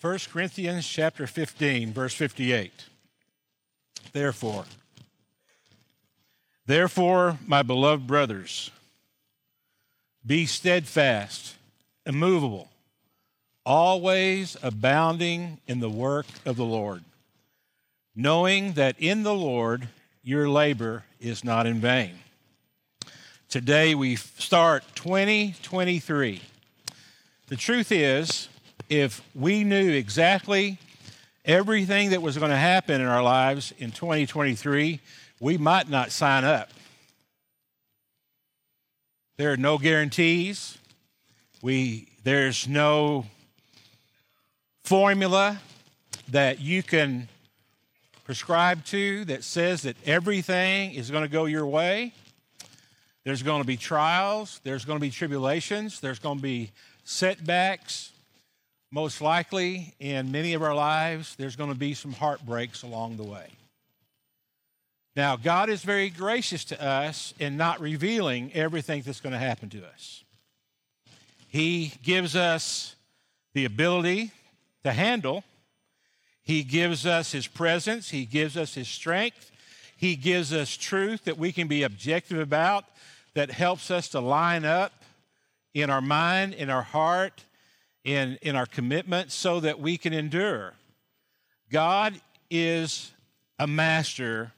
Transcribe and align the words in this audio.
1 0.00 0.18
Corinthians 0.30 0.86
chapter 0.86 1.26
15, 1.26 1.92
verse 1.92 2.14
58. 2.14 2.70
Therefore, 4.12 4.64
therefore, 6.66 7.38
my 7.44 7.62
beloved 7.62 8.06
brothers, 8.06 8.70
be 10.24 10.46
steadfast, 10.46 11.56
immovable, 12.06 12.68
always 13.66 14.56
abounding 14.62 15.58
in 15.66 15.80
the 15.80 15.90
work 15.90 16.26
of 16.46 16.54
the 16.54 16.64
Lord, 16.64 17.02
knowing 18.14 18.74
that 18.74 18.94
in 19.00 19.24
the 19.24 19.34
Lord 19.34 19.88
your 20.22 20.48
labor 20.48 21.02
is 21.18 21.42
not 21.42 21.66
in 21.66 21.80
vain. 21.80 22.20
Today 23.48 23.96
we 23.96 24.14
start 24.14 24.84
2023. 24.94 26.40
The 27.48 27.56
truth 27.56 27.90
is, 27.90 28.48
if 28.88 29.22
we 29.34 29.64
knew 29.64 29.90
exactly 29.90 30.78
everything 31.44 32.10
that 32.10 32.22
was 32.22 32.36
going 32.36 32.50
to 32.50 32.56
happen 32.56 33.00
in 33.00 33.06
our 33.06 33.22
lives 33.22 33.72
in 33.78 33.90
2023, 33.90 35.00
we 35.40 35.58
might 35.58 35.88
not 35.88 36.10
sign 36.10 36.44
up. 36.44 36.70
There 39.36 39.52
are 39.52 39.56
no 39.56 39.78
guarantees. 39.78 40.78
We, 41.62 42.08
there's 42.24 42.66
no 42.66 43.26
formula 44.82 45.60
that 46.30 46.60
you 46.60 46.82
can 46.82 47.28
prescribe 48.24 48.84
to 48.86 49.24
that 49.26 49.44
says 49.44 49.82
that 49.82 49.96
everything 50.06 50.92
is 50.92 51.10
going 51.10 51.22
to 51.22 51.30
go 51.30 51.46
your 51.46 51.66
way. 51.66 52.12
There's 53.24 53.42
going 53.42 53.62
to 53.62 53.66
be 53.66 53.76
trials, 53.76 54.60
there's 54.64 54.84
going 54.84 54.98
to 54.98 55.00
be 55.00 55.10
tribulations, 55.10 56.00
there's 56.00 56.18
going 56.18 56.38
to 56.38 56.42
be 56.42 56.72
setbacks. 57.04 58.12
Most 58.90 59.20
likely, 59.20 59.94
in 60.00 60.32
many 60.32 60.54
of 60.54 60.62
our 60.62 60.74
lives, 60.74 61.36
there's 61.36 61.56
going 61.56 61.70
to 61.72 61.78
be 61.78 61.92
some 61.92 62.12
heartbreaks 62.12 62.82
along 62.82 63.18
the 63.18 63.24
way. 63.24 63.48
Now, 65.14 65.36
God 65.36 65.68
is 65.68 65.82
very 65.82 66.08
gracious 66.10 66.64
to 66.66 66.82
us 66.82 67.34
in 67.38 67.56
not 67.56 67.80
revealing 67.80 68.50
everything 68.54 69.02
that's 69.02 69.20
going 69.20 69.32
to 69.32 69.38
happen 69.38 69.68
to 69.70 69.86
us. 69.86 70.24
He 71.48 71.92
gives 72.02 72.36
us 72.36 72.94
the 73.52 73.64
ability 73.64 74.30
to 74.84 74.92
handle, 74.92 75.44
He 76.42 76.62
gives 76.62 77.04
us 77.04 77.32
His 77.32 77.46
presence, 77.46 78.10
He 78.10 78.24
gives 78.24 78.56
us 78.56 78.74
His 78.74 78.88
strength, 78.88 79.50
He 79.96 80.14
gives 80.14 80.52
us 80.52 80.76
truth 80.76 81.24
that 81.24 81.36
we 81.36 81.52
can 81.52 81.68
be 81.68 81.82
objective 81.82 82.38
about 82.38 82.84
that 83.34 83.50
helps 83.50 83.90
us 83.90 84.08
to 84.10 84.20
line 84.20 84.64
up 84.64 84.92
in 85.74 85.90
our 85.90 86.00
mind, 86.00 86.54
in 86.54 86.70
our 86.70 86.82
heart, 86.82 87.44
in, 88.04 88.38
in 88.42 88.56
our 88.56 88.66
commitment 88.66 89.32
so 89.32 89.60
that 89.60 89.80
we 89.80 89.96
can 89.96 90.12
endure. 90.12 90.74
God 91.70 92.20
is 92.50 93.12
a 93.58 93.66
master 93.66 94.52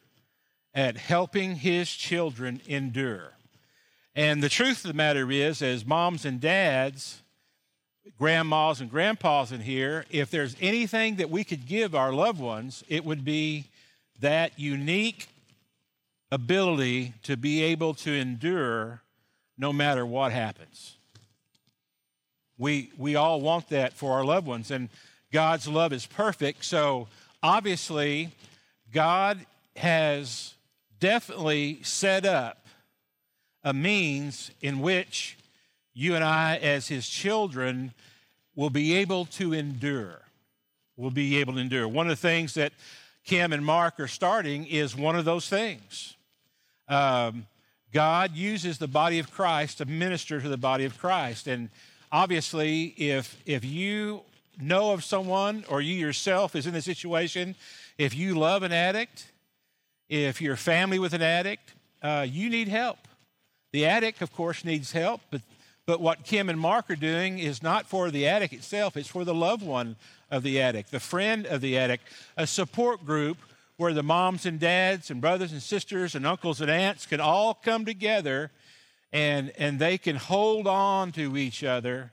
at 0.75 0.97
helping 0.97 1.57
his 1.57 1.91
children 1.91 2.61
endure. 2.67 3.33
And 4.15 4.43
the 4.43 4.49
truth 4.49 4.85
of 4.85 4.89
the 4.89 4.97
matter 4.97 5.31
is, 5.31 5.63
as 5.63 5.85
moms 5.85 6.25
and 6.25 6.41
dads, 6.41 7.23
grandmas 8.19 8.81
and 8.81 8.91
grandpas 8.91 9.53
in 9.53 9.61
here, 9.61 10.05
if 10.11 10.31
there's 10.31 10.57
anything 10.61 11.17
that 11.17 11.31
we 11.31 11.45
could 11.45 11.67
give 11.67 11.95
our 11.95 12.13
loved 12.13 12.41
ones, 12.41 12.85
it 12.89 13.05
would 13.05 13.25
be 13.25 13.67
that 14.21 14.59
unique 14.59 15.29
ability 16.31 17.15
to 17.25 17.37
be 17.37 17.63
able 17.63 17.95
to 17.95 18.13
endure 18.13 19.03
no 19.59 19.73
matter 19.73 20.07
what 20.07 20.33
happens. 20.33 20.97
We, 22.61 22.91
we 22.99 23.17
all 23.17 23.41
want 23.41 23.71
that 23.71 23.95
for 23.95 24.13
our 24.13 24.25
loved 24.25 24.47
ones, 24.47 24.71
and 24.71 24.91
God's 25.33 25.67
love 25.67 25.95
is 25.95 26.05
perfect. 26.05 26.63
So 26.67 27.09
obviously, 27.43 28.33
God 28.93 29.47
has 29.77 30.53
definitely 30.99 31.81
set 31.83 32.27
up 32.27 32.67
a 33.65 33.73
means 33.73 34.51
in 34.61 34.81
which 34.81 35.39
you 35.95 36.15
and 36.15 36.23
I, 36.23 36.57
as 36.59 36.89
His 36.89 37.09
children, 37.09 37.95
will 38.55 38.69
be 38.69 38.93
able 38.97 39.25
to 39.25 39.55
endure. 39.55 40.21
Will 40.99 41.11
be 41.11 41.39
able 41.39 41.55
to 41.55 41.61
endure. 41.61 41.89
One 41.89 42.11
of 42.11 42.11
the 42.11 42.29
things 42.29 42.53
that 42.55 42.75
Kim 43.25 43.55
and 43.55 43.65
Mark 43.65 43.99
are 43.99 44.07
starting 44.07 44.67
is 44.67 44.95
one 44.95 45.17
of 45.17 45.25
those 45.25 45.49
things. 45.49 46.15
Um, 46.89 47.47
God 47.91 48.37
uses 48.37 48.77
the 48.77 48.87
body 48.87 49.19
of 49.19 49.31
Christ 49.31 49.79
to 49.79 49.87
minister 49.87 50.43
to 50.43 50.49
the 50.49 50.59
body 50.59 50.85
of 50.85 50.99
Christ. 50.99 51.47
And 51.47 51.71
obviously, 52.13 52.87
if, 52.97 53.41
if 53.47 53.65
you 53.65 54.23
know 54.61 54.93
of 54.93 55.05
someone 55.05 55.65
or 55.69 55.81
you 55.81 55.95
yourself 55.95 56.55
is 56.55 56.67
in 56.67 56.75
the 56.75 56.83
situation, 56.83 57.55
if 57.99 58.15
you 58.15 58.35
love 58.35 58.63
an 58.63 58.73
addict, 58.73 59.31
if 60.09 60.41
you're 60.41 60.57
family 60.57 60.99
with 60.99 61.13
an 61.13 61.23
addict, 61.23 61.73
uh, 62.03 62.27
you 62.29 62.51
need 62.51 62.69
help. 62.69 62.99
The 63.73 63.87
addict, 63.87 64.23
of 64.23 64.33
course, 64.33 64.65
needs 64.65 64.93
help, 64.93 65.21
but, 65.31 65.43
but 65.87 66.01
what 66.01 66.25
Kim 66.25 66.49
and 66.49 66.59
Mark 66.59 66.91
are 66.91 66.97
doing 66.97 67.39
is 67.39 67.63
not 67.63 67.87
for 67.87 68.11
the 68.11 68.27
addict 68.27 68.53
itself, 68.53 68.97
it's 68.97 69.09
for 69.09 69.25
the 69.25 69.35
loved 69.35 69.63
one 69.63 69.97
of 70.31 70.43
the 70.43 70.61
addict, 70.61 70.91
the 70.91 71.01
friend 71.01 71.47
of 71.47 71.61
the 71.61 71.79
addict, 71.79 72.05
a 72.37 72.47
support 72.47 73.05
group 73.05 73.39
where 73.77 73.95
the 73.95 74.03
moms 74.03 74.45
and 74.45 74.61
dads 74.61 75.11
and 75.11 75.21
brothers 75.21 75.53
and 75.53 75.63
sisters 75.63 76.15
and 76.15 76.27
uncles 76.27 76.61
and 76.61 76.71
aunts 76.71 77.07
can 77.07 77.21
all 77.21 77.55
come 77.55 77.85
together 77.85 78.51
and, 79.13 79.53
and 79.59 79.79
they 79.79 79.99
can 79.99 80.17
hold 80.17 80.67
on 80.67 81.13
to 81.13 81.37
each 81.37 81.65
other 81.65 82.13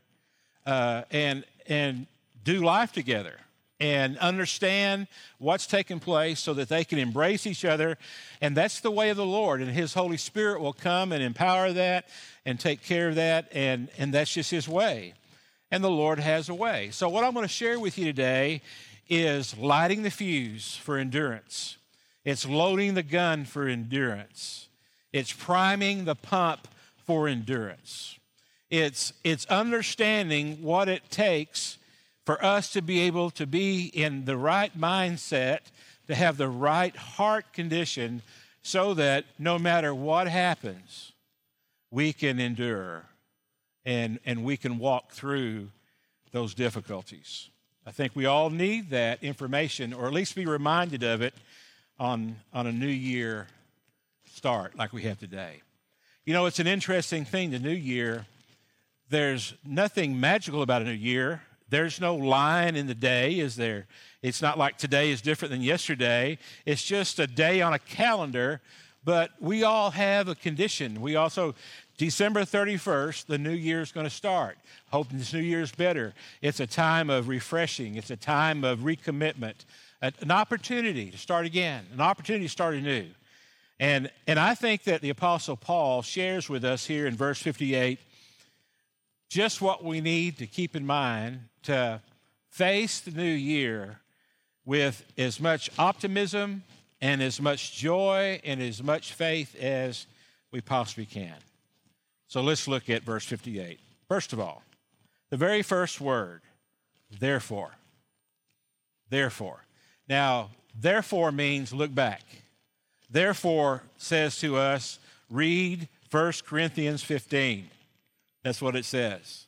uh, 0.66 1.04
and, 1.12 1.46
and 1.68 2.08
do 2.44 2.64
life 2.64 2.92
together 2.92 3.36
and 3.80 4.18
understand 4.18 5.08
what's 5.38 5.68
taking 5.68 6.00
place 6.00 6.40
so 6.40 6.54
that 6.56 6.70
they 6.70 6.84
can 6.84 6.98
embrace 6.98 7.46
each 7.46 7.64
other. 7.64 7.98
And 8.42 8.58
that's 8.58 8.80
the 8.80 8.92
way 8.92 9.10
of 9.10 9.18
the 9.18 9.26
Lord. 9.26 9.62
And 9.62 9.70
His 9.72 9.94
Holy 9.94 10.18
Spirit 10.18 10.62
will 10.62 10.74
come 10.74 11.12
and 11.12 11.22
empower 11.22 11.72
that 11.74 12.08
and 12.46 12.60
take 12.60 12.84
care 12.84 13.10
of 13.10 13.16
that. 13.16 13.50
And, 13.52 13.90
and 13.98 14.14
that's 14.14 14.34
just 14.34 14.50
His 14.50 14.68
way. 14.68 15.14
And 15.70 15.84
the 15.84 15.92
Lord 15.92 16.20
has 16.20 16.50
a 16.50 16.54
way. 16.54 16.90
So, 16.92 17.10
what 17.10 17.24
I'm 17.24 17.34
going 17.34 17.44
to 17.44 17.54
share 17.54 17.80
with 17.80 17.98
you 17.98 18.06
today 18.06 18.62
is 19.10 19.58
lighting 19.58 20.04
the 20.04 20.12
fuse 20.12 20.76
for 20.76 20.98
endurance, 20.98 21.78
it's 22.24 22.46
loading 22.46 22.94
the 22.94 23.04
gun 23.04 23.46
for 23.46 23.68
endurance, 23.68 24.70
it's 25.14 25.32
priming 25.32 26.06
the 26.06 26.16
pump 26.16 26.68
for 27.08 27.28
endurance. 27.28 28.20
It's, 28.70 29.14
it's 29.24 29.46
understanding 29.46 30.62
what 30.62 30.90
it 30.90 31.10
takes 31.10 31.78
for 32.26 32.44
us 32.44 32.74
to 32.74 32.82
be 32.82 33.00
able 33.02 33.32
to 33.32 33.48
be 33.48 33.86
in 33.86 34.26
the 34.26 34.36
right 34.36 34.78
mindset, 34.78 35.60
to 36.08 36.16
have 36.16 36.36
the 36.36 36.50
right 36.50 36.96
heart 36.96 37.54
condition, 37.54 38.22
so 38.62 38.94
that 38.96 39.24
no 39.40 39.58
matter 39.58 39.96
what 39.96 40.28
happens, 40.28 41.14
we 41.90 42.12
can 42.12 42.40
endure 42.40 43.04
and, 43.86 44.20
and 44.26 44.44
we 44.44 44.58
can 44.58 44.78
walk 44.78 45.12
through 45.14 45.70
those 46.34 46.54
difficulties. 46.54 47.50
I 47.86 47.92
think 47.92 48.14
we 48.14 48.26
all 48.26 48.50
need 48.50 48.90
that 48.90 49.24
information, 49.24 49.94
or 49.94 50.08
at 50.08 50.14
least 50.14 50.36
be 50.36 50.46
reminded 50.46 51.04
of 51.04 51.22
it 51.22 51.34
on, 51.98 52.36
on 52.52 52.68
a 52.68 52.72
new 52.74 52.86
year 52.86 53.48
start 54.26 54.78
like 54.78 54.92
we 54.92 55.04
have 55.04 55.18
today. 55.18 55.62
You 56.28 56.34
know, 56.34 56.46
it's 56.46 56.60
an 56.60 56.68
interesting 56.68 57.24
thing, 57.24 57.52
the 57.52 57.60
new 57.60 57.70
year. 57.70 58.26
There's 59.10 59.54
nothing 59.66 60.20
magical 60.20 60.62
about 60.62 60.82
a 60.82 60.86
new 60.86 60.92
year. 60.92 61.42
There's 61.70 62.02
no 62.02 62.16
line 62.16 62.76
in 62.76 62.86
the 62.86 62.94
day, 62.94 63.40
is 63.40 63.56
there? 63.56 63.88
It's 64.22 64.42
not 64.42 64.58
like 64.58 64.78
today 64.78 65.12
is 65.12 65.22
different 65.22 65.54
than 65.54 65.62
yesterday. 65.62 66.38
It's 66.66 66.84
just 66.84 67.20
a 67.20 67.28
day 67.28 67.62
on 67.62 67.72
a 67.72 67.80
calendar, 67.80 68.60
but 69.06 69.32
we 69.40 69.64
all 69.64 69.92
have 69.92 70.28
a 70.28 70.36
condition. 70.36 71.00
We 71.00 71.16
also, 71.16 71.56
December 71.96 72.42
31st, 72.42 73.28
the 73.28 73.38
new 73.38 73.52
year 73.52 73.80
is 73.80 73.94
going 73.94 74.06
to 74.06 74.10
start. 74.10 74.58
Hoping 74.92 75.20
this 75.20 75.32
new 75.32 75.40
year 75.40 75.62
is 75.62 75.72
better. 75.72 76.14
It's 76.42 76.60
a 76.60 76.68
time 76.68 77.10
of 77.10 77.30
refreshing, 77.30 77.96
it's 77.96 78.12
a 78.12 78.18
time 78.18 78.66
of 78.66 78.80
recommitment, 78.80 79.64
an 80.02 80.32
opportunity 80.32 81.10
to 81.10 81.18
start 81.18 81.46
again, 81.46 81.86
an 81.94 82.02
opportunity 82.02 82.44
to 82.48 82.52
start 82.52 82.76
anew. 82.76 83.06
And, 83.80 84.10
and 84.26 84.40
I 84.40 84.56
think 84.56 84.84
that 84.84 85.02
the 85.02 85.10
Apostle 85.10 85.56
Paul 85.56 86.02
shares 86.02 86.50
with 86.50 86.64
us 86.66 86.86
here 86.86 87.06
in 87.06 87.16
verse 87.16 87.42
58 87.42 88.00
just 89.30 89.62
what 89.62 89.84
we 89.84 90.00
need 90.00 90.38
to 90.38 90.48
keep 90.48 90.76
in 90.76 90.86
mind 90.86 91.42
to 91.64 92.02
face 92.50 93.02
the 93.02 93.12
new 93.12 93.24
year 93.24 94.00
with 94.66 95.04
as 95.18 95.40
much 95.40 95.70
optimism 95.78 96.64
and 97.02 97.22
as 97.22 97.42
much 97.42 97.76
joy 97.76 98.40
and 98.44 98.62
as 98.62 98.82
much 98.82 99.14
faith 99.14 99.56
as 99.62 100.08
we 100.52 100.62
possibly 100.62 101.06
can. 101.06 101.36
So 102.28 102.42
let's 102.42 102.68
look 102.68 102.90
at 102.90 103.04
verse 103.04 103.26
58. 103.26 103.80
First 104.08 104.34
of 104.34 104.40
all, 104.40 104.64
the 105.30 105.38
very 105.38 105.62
first 105.62 106.02
word, 106.02 106.42
therefore. 107.20 107.72
Therefore. 109.10 109.64
Now, 110.08 110.50
therefore 110.80 111.32
means 111.32 111.74
look 111.74 111.94
back. 111.94 112.24
Therefore 113.10 113.84
says 113.98 114.40
to 114.40 114.58
us, 114.58 115.00
read 115.30 115.88
1 116.12 116.34
Corinthians 116.46 117.04
15. 117.04 117.70
That's 118.44 118.62
what 118.62 118.76
it 118.76 118.86
says. 118.86 119.46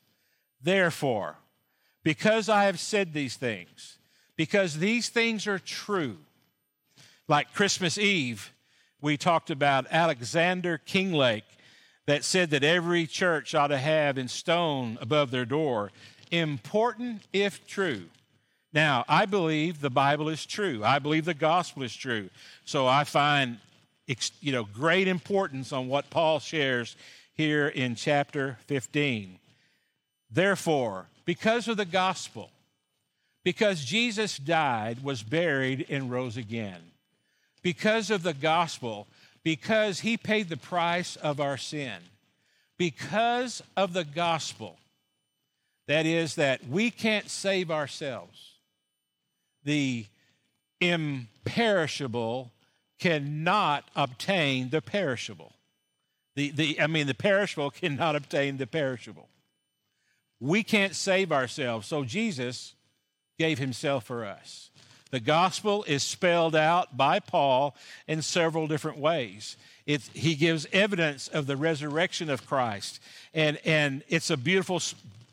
Therefore, 0.62 1.36
because 2.04 2.50
I 2.50 2.64
have 2.64 2.80
said 2.80 3.14
these 3.14 3.36
things, 3.36 3.98
because 4.36 4.80
these 4.80 5.10
things 5.10 5.48
are 5.48 5.60
true. 5.60 6.18
Like 7.28 7.54
Christmas 7.54 7.98
Eve, 7.98 8.52
we 9.02 9.18
talked 9.18 9.50
about 9.50 9.86
Alexander 9.92 10.80
Kinglake 10.86 11.44
that 12.06 12.24
said 12.24 12.50
that 12.50 12.64
every 12.64 13.06
church 13.06 13.54
ought 13.54 13.68
to 13.68 13.78
have 13.78 14.18
in 14.18 14.28
stone 14.28 14.98
above 15.00 15.32
their 15.32 15.46
door. 15.46 15.92
Important 16.32 17.28
if 17.32 17.68
true. 17.68 18.06
Now, 18.72 19.04
I 19.08 19.26
believe 19.26 19.82
the 19.82 19.90
Bible 19.90 20.30
is 20.30 20.46
true. 20.46 20.84
I 20.84 21.00
believe 21.00 21.26
the 21.26 21.34
gospel 21.34 21.84
is 21.84 21.96
true. 21.96 22.30
So 22.66 22.88
I 22.88 23.04
find 23.04 23.58
you 24.42 24.52
know 24.52 24.64
great 24.64 25.08
importance 25.08 25.72
on 25.72 25.88
what 25.88 26.10
Paul 26.10 26.40
shares 26.40 26.96
here 27.34 27.68
in 27.68 27.96
chapter 27.96 28.58
15. 28.68 29.40
Therefore, 30.32 31.08
because 31.26 31.68
of 31.68 31.78
the 31.78 31.86
gospel, 31.86 32.52
because 33.44 33.84
Jesus 33.84 34.38
died, 34.38 35.04
was 35.04 35.24
buried, 35.24 35.86
and 35.90 36.12
rose 36.12 36.38
again, 36.38 36.82
because 37.62 38.12
of 38.12 38.24
the 38.24 38.34
gospel, 38.34 39.08
because 39.44 40.02
he 40.02 40.18
paid 40.18 40.50
the 40.50 40.58
price 40.58 41.16
of 41.16 41.40
our 41.40 41.58
sin, 41.58 41.98
because 42.78 43.64
of 43.76 43.94
the 43.94 44.04
gospel, 44.04 44.78
that 45.88 46.06
is, 46.06 46.36
that 46.36 46.68
we 46.68 46.92
can't 46.92 47.30
save 47.30 47.72
ourselves, 47.72 48.49
the 49.64 50.06
imperishable 50.82 52.52
cannot 53.00 53.86
obtain 53.96 54.70
the 54.70 54.82
perishable. 54.82 55.54
The, 56.36 56.52
the, 56.52 56.82
I 56.82 56.88
mean, 56.88 57.08
the 57.08 57.14
perishable 57.14 57.72
cannot 57.72 58.16
obtain 58.16 58.58
the 58.58 58.68
perishable. 58.68 59.30
We 60.40 60.64
can't 60.64 60.96
save 60.96 61.32
ourselves, 61.32 61.88
so 61.88 62.04
Jesus 62.04 62.76
gave 63.38 63.60
himself 63.60 64.06
for 64.06 64.26
us. 64.26 64.70
The 65.12 65.20
gospel 65.20 65.84
is 65.86 66.04
spelled 66.04 66.56
out 66.56 66.96
by 66.96 67.20
Paul 67.20 67.76
in 68.08 68.22
several 68.22 68.68
different 68.68 69.00
ways. 69.00 69.58
It's, 69.88 70.10
he 70.14 70.36
gives 70.36 70.68
evidence 70.72 71.28
of 71.30 71.48
the 71.48 71.58
resurrection 71.58 72.30
of 72.30 72.46
Christ, 72.46 73.02
and, 73.34 73.58
and 73.66 74.04
it's 74.08 74.30
a 74.30 74.38
beautiful 74.38 74.80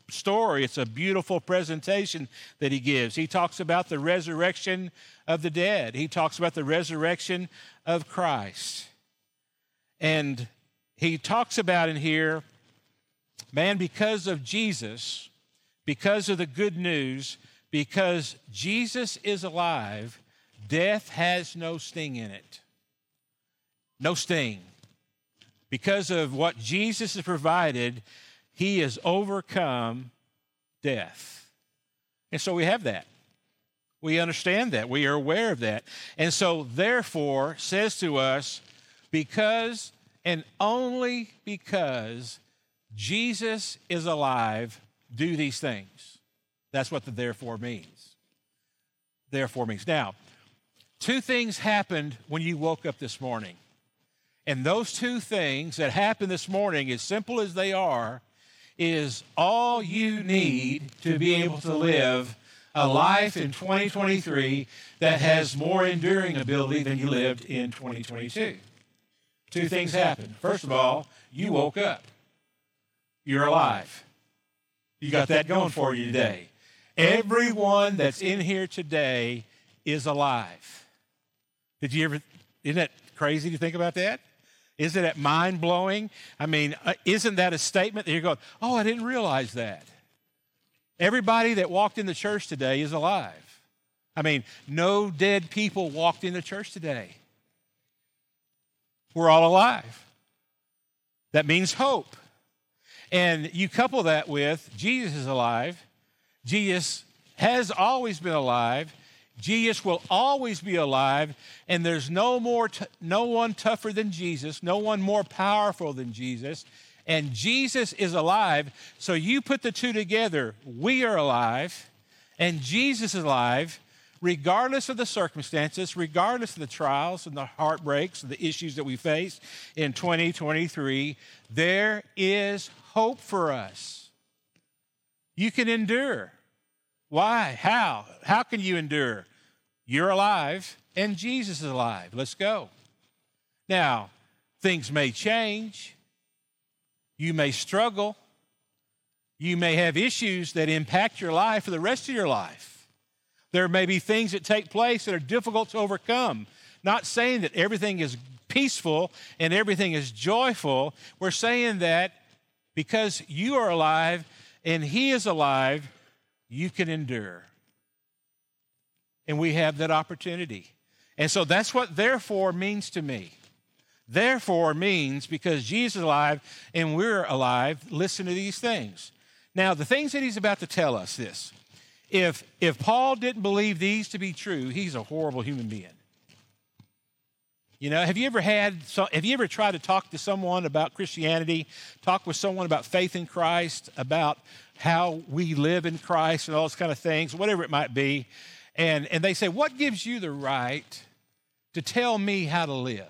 story. 0.09 0.63
It's 0.63 0.77
a 0.77 0.85
beautiful 0.85 1.39
presentation 1.39 2.27
that 2.59 2.71
he 2.71 2.79
gives. 2.79 3.15
He 3.15 3.27
talks 3.27 3.59
about 3.59 3.89
the 3.89 3.99
resurrection 3.99 4.91
of 5.27 5.41
the 5.41 5.49
dead, 5.49 5.95
he 5.95 6.07
talks 6.07 6.37
about 6.37 6.53
the 6.53 6.63
resurrection 6.63 7.49
of 7.85 8.07
Christ. 8.07 8.87
And 9.99 10.47
he 10.95 11.17
talks 11.17 11.57
about 11.57 11.89
in 11.89 11.95
here, 11.95 12.43
man, 13.51 13.77
because 13.77 14.27
of 14.27 14.43
Jesus, 14.43 15.29
because 15.85 16.29
of 16.29 16.37
the 16.37 16.45
good 16.45 16.77
news, 16.77 17.37
because 17.71 18.35
Jesus 18.51 19.17
is 19.17 19.43
alive, 19.43 20.21
death 20.67 21.09
has 21.09 21.55
no 21.55 21.77
sting 21.77 22.15
in 22.15 22.31
it. 22.31 22.61
No 23.99 24.13
sting. 24.13 24.59
Because 25.69 26.11
of 26.11 26.33
what 26.33 26.57
Jesus 26.57 27.15
has 27.15 27.23
provided, 27.23 28.01
he 28.57 28.79
has 28.79 28.97
overcome 29.05 30.09
death. 30.81 31.47
And 32.31 32.41
so 32.41 32.55
we 32.55 32.65
have 32.65 32.83
that. 32.83 33.05
We 34.01 34.19
understand 34.19 34.71
that. 34.71 34.89
We 34.89 35.05
are 35.05 35.13
aware 35.13 35.51
of 35.51 35.59
that. 35.59 35.83
And 36.17 36.33
so, 36.33 36.63
therefore, 36.73 37.55
says 37.59 37.99
to 37.99 38.17
us, 38.17 38.61
because 39.11 39.91
and 40.25 40.43
only 40.59 41.29
because 41.45 42.39
Jesus 42.95 43.77
is 43.89 44.07
alive, 44.07 44.81
do 45.13 45.37
these 45.37 45.59
things. 45.59 46.17
That's 46.71 46.91
what 46.91 47.05
the 47.05 47.11
therefore 47.11 47.59
means. 47.59 48.15
Therefore 49.29 49.67
means. 49.67 49.85
Now, 49.85 50.15
two 50.99 51.21
things 51.21 51.59
happened 51.59 52.17
when 52.27 52.41
you 52.41 52.57
woke 52.57 52.87
up 52.87 52.97
this 52.97 53.21
morning. 53.21 53.55
And 54.47 54.65
those 54.65 54.93
two 54.93 55.19
things 55.19 55.75
that 55.75 55.91
happened 55.91 56.31
this 56.31 56.49
morning, 56.49 56.89
as 56.89 57.03
simple 57.03 57.39
as 57.39 57.53
they 57.53 57.71
are, 57.71 58.21
is 58.77 59.23
all 59.35 59.81
you 59.81 60.23
need 60.23 60.91
to 61.01 61.17
be 61.17 61.35
able 61.35 61.59
to 61.59 61.73
live 61.73 62.35
a 62.75 62.87
life 62.87 63.35
in 63.35 63.51
2023 63.51 64.67
that 64.99 65.19
has 65.19 65.57
more 65.57 65.85
enduring 65.85 66.37
ability 66.37 66.83
than 66.83 66.99
you 66.99 67.09
lived 67.09 67.45
in 67.45 67.71
2022. 67.71 68.57
Two 69.49 69.67
things 69.67 69.93
happened. 69.93 70.35
First 70.37 70.63
of 70.63 70.71
all, 70.71 71.07
you 71.31 71.51
woke 71.53 71.77
up. 71.77 72.03
You're 73.25 73.45
alive. 73.45 74.03
You 74.99 75.11
got 75.11 75.27
that 75.29 75.47
going 75.47 75.69
for 75.69 75.95
you 75.95 76.05
today. 76.05 76.49
Everyone 76.95 77.97
that's 77.97 78.21
in 78.21 78.39
here 78.39 78.67
today 78.67 79.45
is 79.85 80.05
alive. 80.05 80.85
Did 81.81 81.93
you 81.93 82.05
ever, 82.05 82.21
isn't 82.63 82.75
that 82.75 82.91
crazy 83.15 83.49
to 83.49 83.57
think 83.57 83.75
about 83.75 83.93
that? 83.95 84.19
Isn't 84.77 85.01
that 85.01 85.17
mind 85.17 85.59
blowing? 85.59 86.09
I 86.39 86.45
mean, 86.45 86.75
uh, 86.85 86.93
isn't 87.03 87.35
that 87.35 87.53
a 87.53 87.57
statement 87.57 88.05
that 88.05 88.11
you're 88.11 88.21
going, 88.21 88.37
oh, 88.61 88.75
I 88.75 88.83
didn't 88.83 89.03
realize 89.03 89.53
that? 89.53 89.83
Everybody 90.99 91.55
that 91.55 91.69
walked 91.69 91.97
in 91.97 92.05
the 92.05 92.13
church 92.13 92.47
today 92.47 92.81
is 92.81 92.91
alive. 92.91 93.61
I 94.15 94.21
mean, 94.21 94.43
no 94.67 95.09
dead 95.11 95.49
people 95.49 95.89
walked 95.89 96.23
in 96.23 96.33
the 96.33 96.41
church 96.41 96.71
today. 96.71 97.15
We're 99.13 99.29
all 99.29 99.47
alive. 99.47 100.05
That 101.33 101.45
means 101.45 101.73
hope. 101.73 102.15
And 103.11 103.53
you 103.53 103.69
couple 103.69 104.03
that 104.03 104.27
with 104.27 104.69
Jesus 104.75 105.15
is 105.15 105.27
alive, 105.27 105.81
Jesus 106.45 107.03
has 107.35 107.71
always 107.71 108.19
been 108.19 108.33
alive. 108.33 108.93
Jesus 109.39 109.85
will 109.85 110.01
always 110.09 110.61
be 110.61 110.75
alive, 110.75 111.35
and 111.67 111.85
there's 111.85 112.09
no 112.09 112.39
more, 112.39 112.69
t- 112.69 112.85
no 112.99 113.25
one 113.25 113.53
tougher 113.53 113.93
than 113.93 114.11
Jesus, 114.11 114.63
no 114.63 114.77
one 114.77 115.01
more 115.01 115.23
powerful 115.23 115.93
than 115.93 116.11
Jesus, 116.11 116.65
and 117.05 117.33
Jesus 117.33 117.93
is 117.93 118.13
alive. 118.13 118.71
So 118.97 119.13
you 119.13 119.41
put 119.41 119.61
the 119.61 119.71
two 119.71 119.93
together. 119.93 120.55
We 120.65 121.03
are 121.05 121.17
alive, 121.17 121.89
and 122.39 122.61
Jesus 122.61 123.13
is 123.13 123.23
alive, 123.23 123.79
regardless 124.21 124.89
of 124.89 124.97
the 124.97 125.05
circumstances, 125.05 125.95
regardless 125.95 126.55
of 126.55 126.59
the 126.59 126.67
trials 126.67 127.27
and 127.27 127.37
the 127.37 127.45
heartbreaks 127.45 128.23
and 128.23 128.31
the 128.31 128.43
issues 128.43 128.75
that 128.75 128.83
we 128.83 128.95
face 128.95 129.39
in 129.75 129.93
2023. 129.93 131.15
There 131.51 132.03
is 132.15 132.71
hope 132.93 133.19
for 133.19 133.51
us. 133.51 134.09
You 135.35 135.51
can 135.51 135.69
endure. 135.69 136.33
Why? 137.09 137.57
How? 137.59 138.05
How 138.23 138.43
can 138.43 138.59
you 138.59 138.77
endure? 138.77 139.25
You're 139.85 140.09
alive 140.09 140.77
and 140.95 141.15
Jesus 141.15 141.61
is 141.61 141.69
alive. 141.69 142.09
Let's 142.13 142.33
go. 142.33 142.69
Now, 143.69 144.09
things 144.61 144.91
may 144.91 145.11
change. 145.11 145.95
You 147.17 147.33
may 147.33 147.51
struggle. 147.51 148.17
You 149.39 149.55
may 149.55 149.75
have 149.75 149.95
issues 149.95 150.53
that 150.53 150.69
impact 150.69 151.21
your 151.21 151.31
life 151.31 151.65
for 151.65 151.71
the 151.71 151.79
rest 151.79 152.09
of 152.09 152.15
your 152.15 152.27
life. 152.27 152.87
There 153.53 153.67
may 153.67 153.85
be 153.85 153.99
things 153.99 154.31
that 154.31 154.43
take 154.43 154.69
place 154.69 155.05
that 155.05 155.13
are 155.13 155.19
difficult 155.19 155.69
to 155.69 155.77
overcome. 155.77 156.47
Not 156.83 157.05
saying 157.05 157.41
that 157.41 157.55
everything 157.55 157.99
is 157.99 158.17
peaceful 158.47 159.11
and 159.39 159.53
everything 159.53 159.93
is 159.93 160.11
joyful. 160.11 160.93
We're 161.19 161.31
saying 161.31 161.79
that 161.79 162.13
because 162.75 163.21
you 163.27 163.55
are 163.55 163.69
alive 163.69 164.25
and 164.65 164.83
He 164.83 165.11
is 165.11 165.25
alive, 165.25 165.87
you 166.49 166.69
can 166.69 166.89
endure. 166.89 167.43
And 169.27 169.37
we 169.37 169.53
have 169.53 169.77
that 169.77 169.91
opportunity. 169.91 170.71
And 171.17 171.29
so 171.29 171.43
that's 171.43 171.73
what 171.73 171.95
therefore 171.95 172.53
means 172.53 172.89
to 172.91 173.01
me. 173.01 173.31
Therefore 174.07 174.73
means 174.73 175.27
because 175.27 175.65
Jesus 175.65 175.97
is 175.97 176.03
alive 176.03 176.41
and 176.73 176.95
we're 176.95 177.25
alive, 177.25 177.83
listen 177.91 178.25
to 178.27 178.33
these 178.33 178.59
things. 178.59 179.11
Now, 179.53 179.73
the 179.73 179.85
things 179.85 180.13
that 180.13 180.23
he's 180.23 180.37
about 180.37 180.59
to 180.59 180.67
tell 180.67 180.95
us 180.95 181.17
this. 181.17 181.51
If 182.09 182.43
if 182.61 182.79
Paul 182.79 183.17
didn't 183.17 183.41
believe 183.41 183.79
these 183.79 184.07
to 184.09 184.19
be 184.19 184.31
true, 184.31 184.69
he's 184.69 184.95
a 184.95 185.03
horrible 185.03 185.41
human 185.41 185.67
being. 185.67 185.96
You 187.79 187.91
know, 187.91 188.03
have 188.03 188.17
you 188.17 188.25
ever 188.25 188.41
had 188.41 188.77
have 189.13 189.23
you 189.23 189.33
ever 189.35 189.47
tried 189.47 189.73
to 189.73 189.79
talk 189.79 190.09
to 190.09 190.17
someone 190.17 190.65
about 190.65 190.95
Christianity, 190.95 191.67
talk 192.01 192.25
with 192.25 192.35
someone 192.35 192.65
about 192.65 192.85
faith 192.85 193.15
in 193.15 193.27
Christ, 193.27 193.91
about 193.97 194.39
how 194.77 195.21
we 195.29 195.53
live 195.53 195.85
in 195.85 195.99
Christ 195.99 196.47
and 196.47 196.57
all 196.57 196.63
those 196.63 196.75
kind 196.75 196.91
of 196.91 196.97
things, 196.97 197.35
whatever 197.35 197.63
it 197.63 197.69
might 197.69 197.93
be. 197.93 198.25
And, 198.75 199.05
and 199.07 199.23
they 199.23 199.35
say, 199.35 199.47
What 199.47 199.77
gives 199.77 200.07
you 200.07 200.19
the 200.19 200.31
right 200.31 201.05
to 201.75 201.83
tell 201.83 202.17
me 202.17 202.45
how 202.45 202.65
to 202.65 202.73
live? 202.73 203.05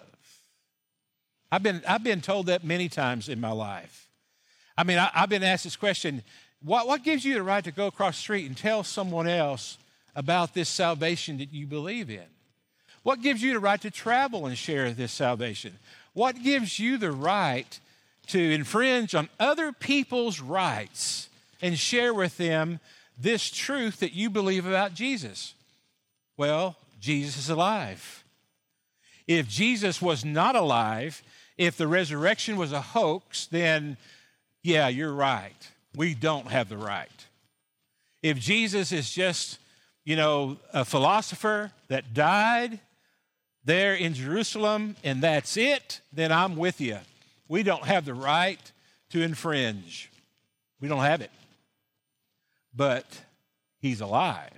I've 1.49 1.63
been, 1.63 1.81
I've 1.87 2.03
been 2.03 2.19
told 2.19 2.47
that 2.47 2.65
many 2.65 2.89
times 2.89 3.29
in 3.29 3.39
my 3.39 3.51
life. 3.51 4.09
I 4.77 4.83
mean, 4.83 4.97
I, 4.97 5.09
have 5.13 5.29
been 5.29 5.43
asked 5.43 5.63
this 5.63 5.77
question 5.77 6.23
what, 6.61 6.87
what 6.87 7.03
gives 7.03 7.23
you 7.23 7.35
the 7.35 7.43
right 7.43 7.63
to 7.63 7.71
go 7.71 7.87
across 7.87 8.17
the 8.17 8.21
street 8.21 8.47
and 8.47 8.57
tell 8.57 8.83
someone 8.83 9.27
else 9.27 9.77
about 10.13 10.53
this 10.53 10.67
salvation 10.67 11.37
that 11.37 11.53
you 11.53 11.67
believe 11.67 12.09
in? 12.09 12.25
What 13.07 13.21
gives 13.21 13.41
you 13.41 13.53
the 13.53 13.61
right 13.61 13.79
to 13.83 13.89
travel 13.89 14.47
and 14.47 14.57
share 14.57 14.91
this 14.91 15.13
salvation? 15.13 15.79
What 16.11 16.43
gives 16.43 16.77
you 16.77 16.97
the 16.97 17.13
right 17.13 17.79
to 18.27 18.37
infringe 18.37 19.15
on 19.15 19.29
other 19.39 19.71
people's 19.71 20.41
rights 20.41 21.29
and 21.61 21.79
share 21.79 22.13
with 22.13 22.35
them 22.35 22.81
this 23.17 23.49
truth 23.49 24.01
that 24.01 24.11
you 24.11 24.29
believe 24.29 24.65
about 24.65 24.93
Jesus? 24.93 25.53
Well, 26.35 26.75
Jesus 26.99 27.37
is 27.37 27.49
alive. 27.49 28.25
If 29.25 29.47
Jesus 29.47 30.01
was 30.01 30.25
not 30.25 30.57
alive, 30.57 31.23
if 31.57 31.77
the 31.77 31.87
resurrection 31.87 32.57
was 32.57 32.73
a 32.73 32.81
hoax, 32.81 33.45
then 33.45 33.95
yeah, 34.63 34.89
you're 34.89 35.13
right. 35.13 35.71
We 35.95 36.13
don't 36.13 36.47
have 36.47 36.67
the 36.67 36.75
right. 36.75 37.25
If 38.21 38.37
Jesus 38.37 38.91
is 38.91 39.09
just, 39.09 39.59
you 40.03 40.17
know, 40.17 40.57
a 40.73 40.83
philosopher 40.83 41.71
that 41.87 42.13
died 42.13 42.81
there 43.67 43.93
in 43.93 44.13
Jerusalem 44.13 44.95
and 45.03 45.21
that's 45.21 45.57
it, 45.57 45.99
then 46.13 46.31
I'm 46.31 46.55
with 46.55 46.79
you. 46.79 46.97
We 47.49 47.63
don't 47.63 47.83
have 47.83 48.05
the 48.05 48.13
right 48.13 48.59
to 49.09 49.21
infringe. 49.21 50.09
We 50.79 50.87
don't 50.87 51.03
have 51.03 51.21
it. 51.21 51.31
But 52.73 53.05
he's 53.79 53.99
alive. 53.99 54.51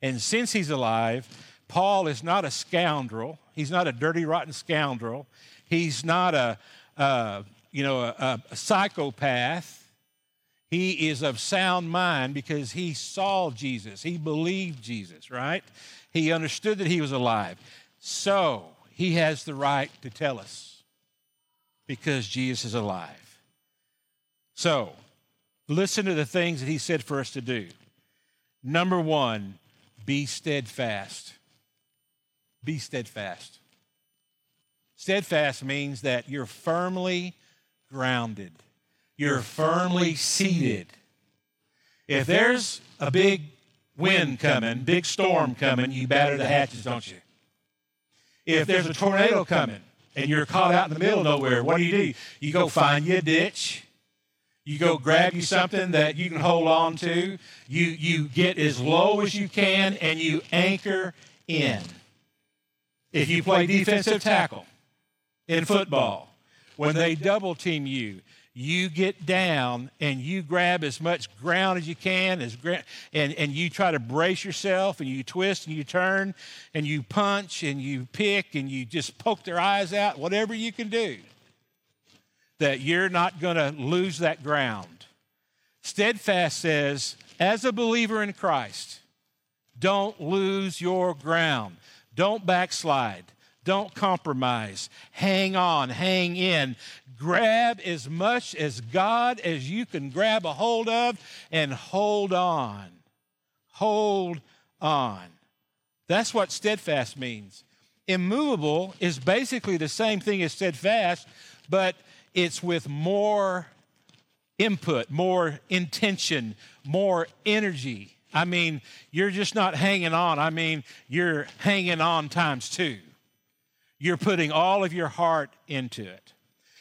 And 0.00 0.20
since 0.20 0.52
he's 0.52 0.70
alive, 0.70 1.26
Paul 1.66 2.06
is 2.06 2.22
not 2.22 2.44
a 2.44 2.52
scoundrel. 2.52 3.38
He's 3.52 3.70
not 3.70 3.88
a 3.88 3.92
dirty, 3.92 4.24
rotten 4.24 4.52
scoundrel. 4.52 5.26
He's 5.64 6.04
not 6.04 6.34
a, 6.34 6.58
uh, 6.96 7.42
you 7.72 7.82
know, 7.82 8.02
a, 8.02 8.40
a 8.50 8.56
psychopath. 8.56 9.81
He 10.72 11.10
is 11.10 11.20
of 11.20 11.38
sound 11.38 11.90
mind 11.90 12.32
because 12.32 12.72
he 12.72 12.94
saw 12.94 13.50
Jesus. 13.50 14.02
He 14.02 14.16
believed 14.16 14.82
Jesus, 14.82 15.30
right? 15.30 15.62
He 16.10 16.32
understood 16.32 16.78
that 16.78 16.86
he 16.86 17.02
was 17.02 17.12
alive. 17.12 17.58
So 17.98 18.64
he 18.90 19.16
has 19.16 19.44
the 19.44 19.54
right 19.54 19.90
to 20.00 20.08
tell 20.08 20.38
us 20.38 20.82
because 21.86 22.26
Jesus 22.26 22.64
is 22.64 22.74
alive. 22.74 23.38
So 24.54 24.94
listen 25.68 26.06
to 26.06 26.14
the 26.14 26.24
things 26.24 26.60
that 26.60 26.70
he 26.70 26.78
said 26.78 27.04
for 27.04 27.20
us 27.20 27.32
to 27.32 27.42
do. 27.42 27.68
Number 28.64 28.98
one, 28.98 29.58
be 30.06 30.24
steadfast. 30.24 31.34
Be 32.64 32.78
steadfast. 32.78 33.58
Steadfast 34.96 35.62
means 35.64 36.00
that 36.00 36.30
you're 36.30 36.46
firmly 36.46 37.34
grounded, 37.92 38.52
you're 39.16 39.40
firmly 39.40 40.14
seated. 40.14 40.86
If 42.08 42.26
there's 42.26 42.80
a 42.98 43.10
big 43.10 43.42
wind 43.96 44.40
coming, 44.40 44.80
big 44.80 45.04
storm 45.04 45.54
coming, 45.54 45.92
you 45.92 46.06
batter 46.06 46.36
the 46.36 46.46
hatches, 46.46 46.84
don't 46.84 47.06
you? 47.06 47.18
If 48.44 48.66
there's 48.66 48.86
a 48.86 48.94
tornado 48.94 49.44
coming 49.44 49.80
and 50.16 50.28
you're 50.28 50.46
caught 50.46 50.74
out 50.74 50.88
in 50.88 50.94
the 50.94 51.00
middle 51.00 51.20
of 51.20 51.24
nowhere, 51.24 51.62
what 51.62 51.78
do 51.78 51.84
you 51.84 51.92
do? 51.92 52.14
You 52.40 52.52
go 52.52 52.68
find 52.68 53.04
you 53.04 53.18
a 53.18 53.22
ditch. 53.22 53.84
You 54.64 54.78
go 54.78 54.98
grab 54.98 55.34
you 55.34 55.42
something 55.42 55.92
that 55.92 56.16
you 56.16 56.28
can 56.30 56.40
hold 56.40 56.68
on 56.68 56.96
to. 56.96 57.38
You, 57.68 57.84
you 57.86 58.28
get 58.28 58.58
as 58.58 58.80
low 58.80 59.20
as 59.20 59.34
you 59.34 59.48
can 59.48 59.94
and 59.94 60.20
you 60.20 60.40
anchor 60.52 61.14
in. 61.48 61.80
If 63.12 63.28
you 63.28 63.42
play 63.42 63.66
defensive 63.66 64.22
tackle, 64.22 64.66
in 65.48 65.64
football. 65.64 66.28
When 66.76 66.94
they 66.94 67.14
double 67.14 67.54
team 67.54 67.86
you, 67.86 68.20
you 68.54 68.90
get 68.90 69.24
down 69.24 69.90
and 70.00 70.20
you 70.20 70.42
grab 70.42 70.84
as 70.84 71.00
much 71.00 71.34
ground 71.40 71.78
as 71.78 71.88
you 71.88 71.94
can 71.94 72.42
as 72.42 72.54
gra- 72.54 72.84
and, 73.12 73.32
and 73.34 73.52
you 73.52 73.70
try 73.70 73.90
to 73.90 73.98
brace 73.98 74.44
yourself 74.44 75.00
and 75.00 75.08
you 75.08 75.22
twist 75.24 75.66
and 75.66 75.74
you 75.74 75.84
turn 75.84 76.34
and 76.74 76.86
you 76.86 77.02
punch 77.02 77.62
and 77.62 77.80
you 77.80 78.06
pick 78.12 78.54
and 78.54 78.68
you 78.68 78.84
just 78.84 79.16
poke 79.16 79.42
their 79.44 79.58
eyes 79.58 79.94
out 79.94 80.18
whatever 80.18 80.52
you 80.52 80.70
can 80.70 80.88
do 80.88 81.16
that 82.58 82.80
you're 82.80 83.08
not 83.08 83.40
going 83.40 83.56
to 83.56 83.74
lose 83.82 84.18
that 84.18 84.42
ground. 84.42 85.06
Steadfast 85.82 86.58
says 86.58 87.16
as 87.40 87.64
a 87.64 87.72
believer 87.72 88.22
in 88.22 88.32
christ 88.34 89.00
don't 89.78 90.20
lose 90.20 90.80
your 90.80 91.14
ground. 91.14 91.76
Don't 92.14 92.44
backslide 92.44 93.24
don't 93.64 93.94
compromise. 93.94 94.90
Hang 95.12 95.56
on, 95.56 95.88
hang 95.90 96.36
in. 96.36 96.76
Grab 97.18 97.80
as 97.84 98.08
much 98.08 98.54
as 98.54 98.80
God 98.80 99.38
as 99.40 99.70
you 99.70 99.86
can 99.86 100.10
grab 100.10 100.44
a 100.44 100.52
hold 100.52 100.88
of 100.88 101.20
and 101.50 101.72
hold 101.72 102.32
on. 102.32 102.86
Hold 103.72 104.40
on. 104.80 105.22
That's 106.08 106.34
what 106.34 106.50
steadfast 106.50 107.16
means. 107.16 107.64
Immovable 108.08 108.94
is 108.98 109.18
basically 109.18 109.76
the 109.76 109.88
same 109.88 110.20
thing 110.20 110.42
as 110.42 110.52
steadfast, 110.52 111.28
but 111.70 111.94
it's 112.34 112.62
with 112.62 112.88
more 112.88 113.68
input, 114.58 115.10
more 115.10 115.60
intention, 115.68 116.56
more 116.84 117.28
energy. 117.46 118.16
I 118.34 118.44
mean, 118.44 118.80
you're 119.10 119.30
just 119.30 119.54
not 119.54 119.74
hanging 119.74 120.14
on. 120.14 120.38
I 120.38 120.50
mean, 120.50 120.84
you're 121.08 121.46
hanging 121.58 122.00
on 122.00 122.28
times 122.28 122.68
two. 122.68 122.98
You're 124.02 124.16
putting 124.16 124.50
all 124.50 124.82
of 124.82 124.92
your 124.92 125.06
heart 125.06 125.50
into 125.68 126.02
it. 126.02 126.32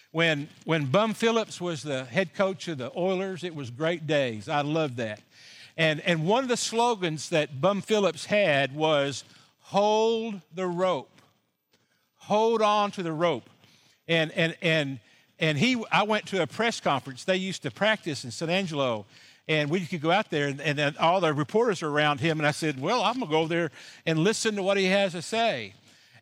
When, 0.10 0.50
when 0.66 0.88
Bum 0.88 1.14
Phillips 1.14 1.62
was 1.62 1.84
the 1.84 2.06
head 2.06 2.34
coach 2.34 2.68
of 2.68 2.80
the 2.80 2.92
Oilers, 2.98 3.44
it 3.44 3.54
was 3.54 3.70
great 3.70 4.08
days. 4.08 4.50
I 4.50 4.62
loved 4.62 4.98
that. 4.98 5.22
And, 5.78 6.02
and 6.02 6.26
one 6.26 6.42
of 6.42 6.50
the 6.50 6.58
slogans 6.58 7.30
that 7.30 7.62
Bum 7.62 7.84
Phillips 7.84 8.26
had 8.26 8.76
was 8.76 9.24
hold 9.60 10.42
the 10.56 10.66
rope. 10.66 11.22
Hold 12.16 12.64
on 12.64 12.90
to 12.90 13.04
the 13.04 13.14
rope. 13.14 13.48
And, 14.08 14.32
and, 14.32 14.58
and, 14.64 15.00
and 15.38 15.60
he, 15.60 15.80
I 15.92 16.02
went 16.02 16.26
to 16.30 16.42
a 16.42 16.48
press 16.48 16.80
conference. 16.80 17.24
They 17.24 17.36
used 17.36 17.62
to 17.62 17.70
practice 17.70 18.26
in 18.26 18.32
San 18.32 18.50
Angelo 18.50 19.06
and 19.48 19.70
we 19.70 19.86
could 19.86 20.02
go 20.02 20.10
out 20.10 20.32
there 20.32 20.48
and, 20.48 20.80
and, 20.80 20.98
all 20.98 21.22
the 21.22 21.34
reporters 21.34 21.84
were 21.84 21.92
around 21.92 22.20
him 22.20 22.40
and 22.40 22.48
i 22.48 22.52
said 22.52 22.80
well 22.80 23.02
i'm 23.02 23.16
going 23.16 23.26
to 23.26 23.32
go 23.32 23.48
there 23.48 23.72
and 24.06 24.20
listen 24.20 24.56
to 24.56 24.62
what 24.62 24.78
he 24.78 24.86
has 24.86 25.14
to 25.14 25.22
say 25.22 25.74